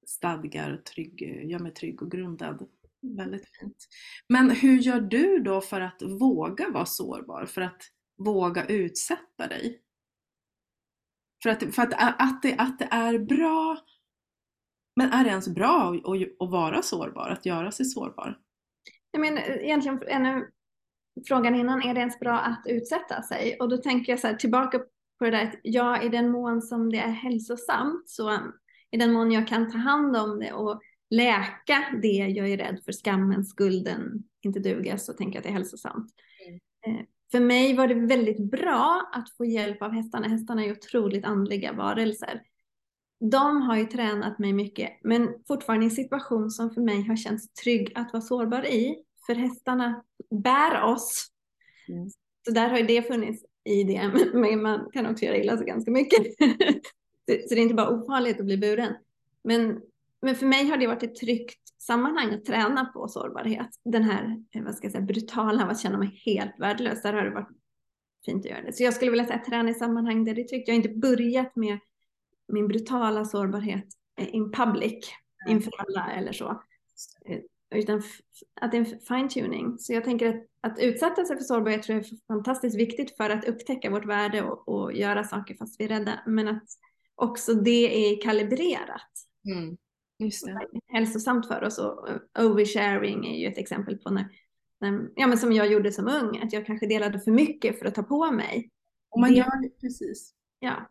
stadgar, 0.05 0.77
trygg, 0.77 1.21
gör 1.49 1.59
mig 1.59 1.73
trygg 1.73 2.01
och 2.01 2.11
grundad. 2.11 2.67
Väldigt 3.01 3.47
fint. 3.59 3.87
Men 4.27 4.49
hur 4.49 4.79
gör 4.79 5.01
du 5.01 5.39
då 5.39 5.61
för 5.61 5.81
att 5.81 6.01
våga 6.01 6.69
vara 6.69 6.85
sårbar? 6.85 7.45
För 7.45 7.61
att 7.61 7.81
våga 8.17 8.65
utsätta 8.65 9.47
dig? 9.47 9.81
För 11.43 11.49
att, 11.49 11.75
för 11.75 11.81
att, 11.81 12.21
att, 12.21 12.41
det, 12.41 12.55
att 12.57 12.79
det 12.79 12.87
är 12.91 13.19
bra, 13.19 13.77
men 14.95 15.11
är 15.11 15.23
det 15.23 15.29
ens 15.29 15.47
bra 15.47 15.95
att, 16.05 16.21
att 16.39 16.49
vara 16.51 16.81
sårbar, 16.81 17.29
att 17.29 17.45
göra 17.45 17.71
sig 17.71 17.85
sårbar? 17.85 18.39
Jag 19.11 19.21
menar, 19.21 19.41
egentligen 19.41 19.99
ännu 20.07 20.47
frågan 21.27 21.55
innan, 21.55 21.81
är 21.81 21.93
det 21.93 21.99
ens 21.99 22.19
bra 22.19 22.39
att 22.39 22.63
utsätta 22.65 23.21
sig? 23.21 23.57
Och 23.59 23.69
då 23.69 23.77
tänker 23.77 24.11
jag 24.11 24.19
så 24.19 24.27
här, 24.27 24.35
tillbaka 24.35 24.79
på 25.19 25.25
det 25.25 25.31
där 25.31 25.43
att 25.43 25.55
ja, 25.63 26.01
i 26.01 26.09
den 26.09 26.31
mån 26.31 26.61
som 26.61 26.91
det 26.91 26.97
är 26.97 27.11
hälsosamt, 27.11 28.09
så 28.09 28.37
i 28.91 28.97
den 28.97 29.13
mån 29.13 29.31
jag 29.31 29.47
kan 29.47 29.71
ta 29.71 29.77
hand 29.77 30.17
om 30.17 30.39
det 30.39 30.53
och 30.53 30.81
läka 31.09 31.99
det 32.01 32.07
jag 32.07 32.49
är 32.49 32.57
rädd 32.57 32.81
för, 32.85 32.91
skammen, 32.91 33.45
skulden, 33.45 34.23
inte 34.41 34.59
duga, 34.59 34.97
så 34.97 35.13
tänker 35.13 35.33
jag 35.33 35.37
att 35.37 35.43
det 35.43 35.49
är 35.49 35.53
hälsosamt. 35.53 36.11
Mm. 36.47 36.97
Eh, 36.97 37.05
för 37.31 37.39
mig 37.39 37.75
var 37.75 37.87
det 37.87 37.93
väldigt 37.95 38.51
bra 38.51 39.11
att 39.13 39.29
få 39.37 39.45
hjälp 39.45 39.81
av 39.81 39.91
hästarna. 39.91 40.27
Hästarna 40.27 40.65
är 40.65 40.71
otroligt 40.71 41.25
andliga 41.25 41.73
varelser. 41.73 42.41
De 43.21 43.61
har 43.61 43.77
ju 43.77 43.85
tränat 43.85 44.39
mig 44.39 44.53
mycket, 44.53 44.89
men 45.03 45.29
fortfarande 45.47 45.85
i 45.85 45.89
en 45.89 45.95
situation 45.95 46.51
som 46.51 46.71
för 46.71 46.81
mig 46.81 47.07
har 47.07 47.15
känts 47.15 47.53
trygg 47.53 47.91
att 47.95 48.13
vara 48.13 48.21
sårbar 48.21 48.65
i. 48.65 49.03
För 49.25 49.35
hästarna 49.35 50.03
bär 50.43 50.83
oss. 50.83 51.27
Mm. 51.89 52.09
Så 52.45 52.51
där 52.51 52.69
har 52.69 52.77
ju 52.77 52.85
det 52.85 53.07
funnits 53.07 53.45
i 53.63 53.83
det, 53.83 54.11
men 54.33 54.61
man 54.61 54.89
kan 54.93 55.05
också 55.05 55.25
göra 55.25 55.37
illa 55.37 55.57
sig 55.57 55.65
ganska 55.65 55.91
mycket. 55.91 56.19
så 57.25 57.55
det 57.55 57.55
är 57.55 57.57
inte 57.57 57.75
bara 57.75 57.89
ofarligt 57.89 58.39
att 58.39 58.45
bli 58.45 58.57
buren. 58.57 58.93
Men 59.43 59.81
men 60.21 60.35
för 60.35 60.45
mig 60.45 60.67
har 60.67 60.77
det 60.77 60.87
varit 60.87 61.03
ett 61.03 61.15
tryggt 61.15 61.81
sammanhang 61.81 62.33
att 62.33 62.45
träna 62.45 62.85
på 62.85 63.07
sårbarhet. 63.07 63.69
Den 63.83 64.03
här 64.03 64.43
eh, 64.55 64.63
vad 64.63 64.75
ska 64.75 64.85
jag 64.85 64.91
säga, 64.91 65.05
brutala, 65.05 65.63
att 65.63 65.79
känna 65.79 65.97
mig 65.97 66.21
helt 66.25 66.59
värdelös, 66.59 67.01
där 67.01 67.13
har 67.13 67.23
det 67.23 67.31
varit 67.31 67.49
fint 68.25 68.45
att 68.45 68.51
göra 68.51 68.61
det. 68.61 68.73
Så 68.73 68.83
jag 68.83 68.93
skulle 68.93 69.11
vilja 69.11 69.25
säga 69.25 69.39
träna 69.39 69.69
i 69.69 69.73
sammanhang 69.73 70.25
där 70.25 70.35
det 70.35 70.41
är 70.41 70.47
tryggt. 70.47 70.67
Jag 70.67 70.75
har 70.75 70.83
inte 70.83 70.99
börjat 70.99 71.55
med 71.55 71.79
min 72.51 72.67
brutala 72.67 73.25
sårbarhet 73.25 73.85
eh, 74.19 74.35
in 74.35 74.51
public, 74.51 75.11
inför 75.47 75.71
alla 75.77 76.11
eller 76.11 76.33
så. 76.33 76.63
Eh, 77.25 77.39
utan 77.75 78.03
att 78.61 78.71
det 78.71 78.77
är 78.77 78.79
en 78.79 78.99
fine 78.99 79.29
tuning. 79.29 79.77
Så 79.79 79.93
jag 79.93 80.03
tänker 80.03 80.27
att, 80.29 80.45
att 80.61 80.79
utsätta 80.79 81.25
sig 81.25 81.37
för 81.37 81.43
sårbarhet 81.43 81.83
tror 81.83 81.97
jag 81.97 82.05
är 82.05 82.17
fantastiskt 82.27 82.77
viktigt 82.77 83.17
för 83.17 83.29
att 83.29 83.45
upptäcka 83.45 83.89
vårt 83.89 84.05
värde 84.05 84.41
och, 84.41 84.67
och 84.67 84.93
göra 84.93 85.23
saker 85.23 85.55
fast 85.55 85.79
vi 85.79 85.85
är 85.85 85.89
rädda. 85.89 86.19
Men 86.25 86.47
att 86.47 86.63
också 87.15 87.53
det 87.53 88.11
är 88.11 88.21
kalibrerat. 88.21 89.11
Mm. 89.45 89.77
Just 90.19 90.45
det. 90.45 90.67
hälsosamt 90.87 91.47
för 91.47 91.63
oss. 91.63 91.79
Och 91.79 92.09
oversharing 92.39 93.25
är 93.25 93.39
ju 93.39 93.47
ett 93.47 93.57
exempel 93.57 93.97
på 93.97 94.09
när, 94.09 94.25
när, 94.79 95.09
ja, 95.15 95.27
men 95.27 95.37
som 95.37 95.53
jag 95.53 95.71
gjorde 95.71 95.91
som 95.91 96.07
ung, 96.07 96.41
att 96.43 96.53
jag 96.53 96.65
kanske 96.65 96.87
delade 96.87 97.19
för 97.19 97.31
mycket 97.31 97.79
för 97.79 97.85
att 97.85 97.95
ta 97.95 98.03
på 98.03 98.31
mig. 98.31 98.69
Och 99.09 99.19
man 99.19 99.33
gör 99.33 99.61
det 99.61 99.69
precis. 99.69 100.33
Ja. 100.59 100.89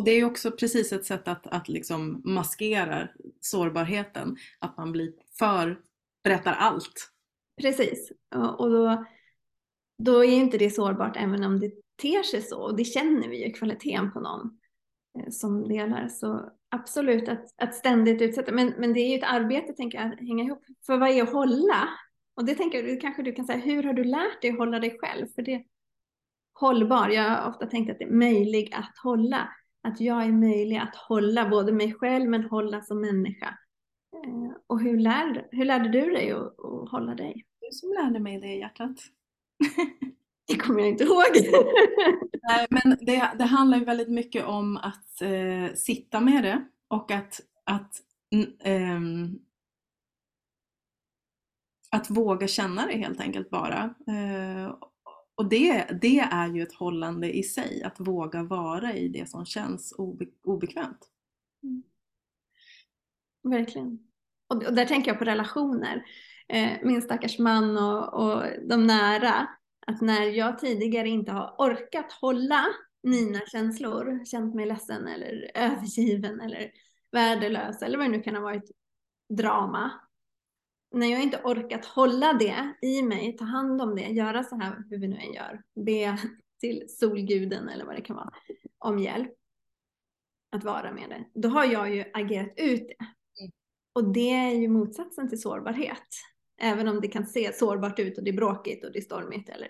Och 0.00 0.06
det 0.06 0.10
är 0.10 0.24
också 0.24 0.50
precis 0.50 0.92
ett 0.92 1.04
sätt 1.04 1.28
att, 1.28 1.46
att 1.46 1.68
liksom 1.68 2.22
maskera 2.24 3.08
sårbarheten, 3.40 4.36
att 4.58 4.76
man 4.76 4.92
blir 4.92 5.12
för, 5.38 5.80
berättar 6.24 6.52
allt. 6.52 7.10
Precis, 7.62 8.12
och, 8.58 8.70
då, 8.70 9.04
då 9.98 10.24
är 10.24 10.32
inte 10.32 10.58
det 10.58 10.70
sårbart 10.70 11.16
även 11.16 11.44
om 11.44 11.60
det 11.60 11.72
ter 12.02 12.22
sig 12.22 12.42
så. 12.42 12.62
Och 12.62 12.76
det 12.76 12.84
känner 12.84 13.28
vi 13.28 13.46
ju 13.46 13.52
kvaliteten 13.52 14.12
på 14.12 14.20
någon 14.20 14.58
eh, 15.18 15.30
som 15.30 15.68
delar. 15.68 16.08
Så 16.08 16.50
absolut 16.70 17.28
att, 17.28 17.44
att 17.62 17.74
ständigt 17.74 18.22
utsätta, 18.22 18.52
men, 18.52 18.74
men 18.78 18.92
det 18.92 19.00
är 19.00 19.08
ju 19.08 19.18
ett 19.18 19.32
arbete 19.32 19.72
tänker 19.72 19.98
jag, 19.98 20.12
att 20.12 20.18
hänga 20.18 20.44
ihop. 20.44 20.62
För 20.86 20.96
vad 20.96 21.10
är 21.10 21.22
att 21.22 21.32
hålla? 21.32 21.88
Och 22.34 22.44
det 22.44 22.54
tänker 22.54 22.84
jag, 22.84 23.00
kanske 23.00 23.22
du 23.22 23.32
kan 23.32 23.46
säga, 23.46 23.58
hur 23.58 23.82
har 23.82 23.92
du 23.92 24.04
lärt 24.04 24.42
dig 24.42 24.50
att 24.50 24.58
hålla 24.58 24.78
dig 24.78 24.98
själv? 25.00 25.26
För 25.34 25.42
det 25.42 25.64
hållbar, 26.52 27.08
jag 27.08 27.22
har 27.22 27.50
ofta 27.50 27.66
tänkt 27.66 27.90
att 27.90 27.98
det 27.98 28.04
är 28.04 28.12
möjlig 28.12 28.74
att 28.74 28.98
hålla. 29.02 29.48
Att 29.82 30.00
jag 30.00 30.24
är 30.24 30.32
möjlig 30.32 30.76
att 30.76 30.96
hålla 30.96 31.48
både 31.48 31.72
mig 31.72 31.94
själv 31.94 32.30
men 32.30 32.44
hålla 32.44 32.82
som 32.82 33.00
människa. 33.00 33.58
Eh, 34.14 34.56
och 34.66 34.80
hur, 34.80 34.98
lär, 34.98 35.48
hur 35.50 35.64
lärde 35.64 35.88
du 35.88 36.10
dig 36.10 36.30
att, 36.30 36.64
att 36.64 36.90
hålla 36.90 37.14
dig? 37.14 37.44
Du 37.60 37.68
som 37.72 37.92
lärde 37.92 38.20
mig 38.20 38.40
det 38.40 38.54
hjärtat. 38.54 38.96
Det 40.46 40.56
kommer 40.56 40.80
jag 40.80 40.88
inte 40.88 41.04
ihåg. 41.04 41.24
Nej, 42.42 42.66
men 42.70 42.98
det, 43.00 43.30
det 43.38 43.44
handlar 43.44 43.78
ju 43.78 43.84
väldigt 43.84 44.08
mycket 44.08 44.44
om 44.44 44.76
att 44.76 45.22
eh, 45.22 45.74
sitta 45.74 46.20
med 46.20 46.44
det 46.44 46.64
och 46.88 47.10
att, 47.10 47.40
att, 47.64 47.92
eh, 48.64 49.00
att 51.90 52.10
våga 52.10 52.46
känna 52.48 52.86
det 52.86 52.96
helt 52.96 53.20
enkelt 53.20 53.50
bara. 53.50 53.94
Eh, 54.06 54.74
och 55.40 55.48
det, 55.48 55.98
det 56.00 56.18
är 56.18 56.48
ju 56.48 56.62
ett 56.62 56.74
hållande 56.74 57.36
i 57.36 57.42
sig, 57.42 57.82
att 57.82 58.00
våga 58.00 58.42
vara 58.42 58.94
i 58.94 59.08
det 59.08 59.28
som 59.28 59.46
känns 59.46 59.94
obe, 59.98 60.26
obekvämt. 60.44 61.08
Mm. 61.62 61.82
Verkligen. 63.42 63.98
Och, 64.48 64.64
och, 64.64 64.74
där 64.74 64.86
tänker 64.86 65.10
jag 65.10 65.18
på 65.18 65.24
relationer. 65.24 66.04
Eh, 66.48 66.70
min 66.82 67.02
stackars 67.02 67.38
man 67.38 67.78
och, 67.78 68.14
och 68.14 68.42
de 68.68 68.86
nära 68.86 69.48
att 69.86 70.00
när 70.00 70.22
jag 70.22 70.58
tidigare 70.58 71.08
inte 71.08 71.32
har 71.32 71.54
orkat 71.58 72.12
hålla 72.12 72.66
mina 73.02 73.40
känslor, 73.46 74.24
känt 74.24 74.54
mig 74.54 74.66
ledsen 74.66 75.08
eller 75.08 75.50
övergiven 75.54 76.40
eller 76.40 76.70
värdelös 77.12 77.82
eller 77.82 77.98
vad 77.98 78.06
det 78.06 78.16
nu 78.16 78.22
kan 78.22 78.34
ha 78.34 78.42
varit, 78.42 78.70
drama. 79.28 80.00
När 80.92 81.06
jag 81.06 81.22
inte 81.22 81.40
orkat 81.44 81.84
hålla 81.84 82.32
det 82.32 82.74
i 82.82 83.02
mig, 83.02 83.36
ta 83.36 83.44
hand 83.44 83.82
om 83.82 83.96
det, 83.96 84.02
göra 84.02 84.44
så 84.44 84.56
här, 84.56 84.84
hur 84.90 84.98
vi 84.98 85.08
nu 85.08 85.16
än 85.16 85.32
gör, 85.32 85.62
be 85.84 86.18
till 86.60 86.84
solguden 86.88 87.68
eller 87.68 87.84
vad 87.84 87.96
det 87.96 88.00
kan 88.00 88.16
vara, 88.16 88.30
om 88.78 88.98
hjälp 88.98 89.32
att 90.50 90.64
vara 90.64 90.92
med 90.92 91.10
det, 91.10 91.40
då 91.40 91.48
har 91.48 91.64
jag 91.64 91.94
ju 91.94 92.04
agerat 92.14 92.52
ut 92.56 92.88
det. 92.88 92.96
Mm. 93.40 93.52
Och 93.92 94.12
det 94.12 94.30
är 94.30 94.54
ju 94.54 94.68
motsatsen 94.68 95.28
till 95.28 95.40
sårbarhet. 95.40 96.08
Även 96.60 96.88
om 96.88 97.00
det 97.00 97.08
kan 97.08 97.26
se 97.26 97.52
sårbart 97.52 97.98
ut 97.98 98.18
och 98.18 98.24
det 98.24 98.30
är 98.30 98.36
bråkigt 98.36 98.84
och 98.84 98.92
det 98.92 98.98
är 98.98 99.02
stormigt 99.02 99.48
eller 99.48 99.68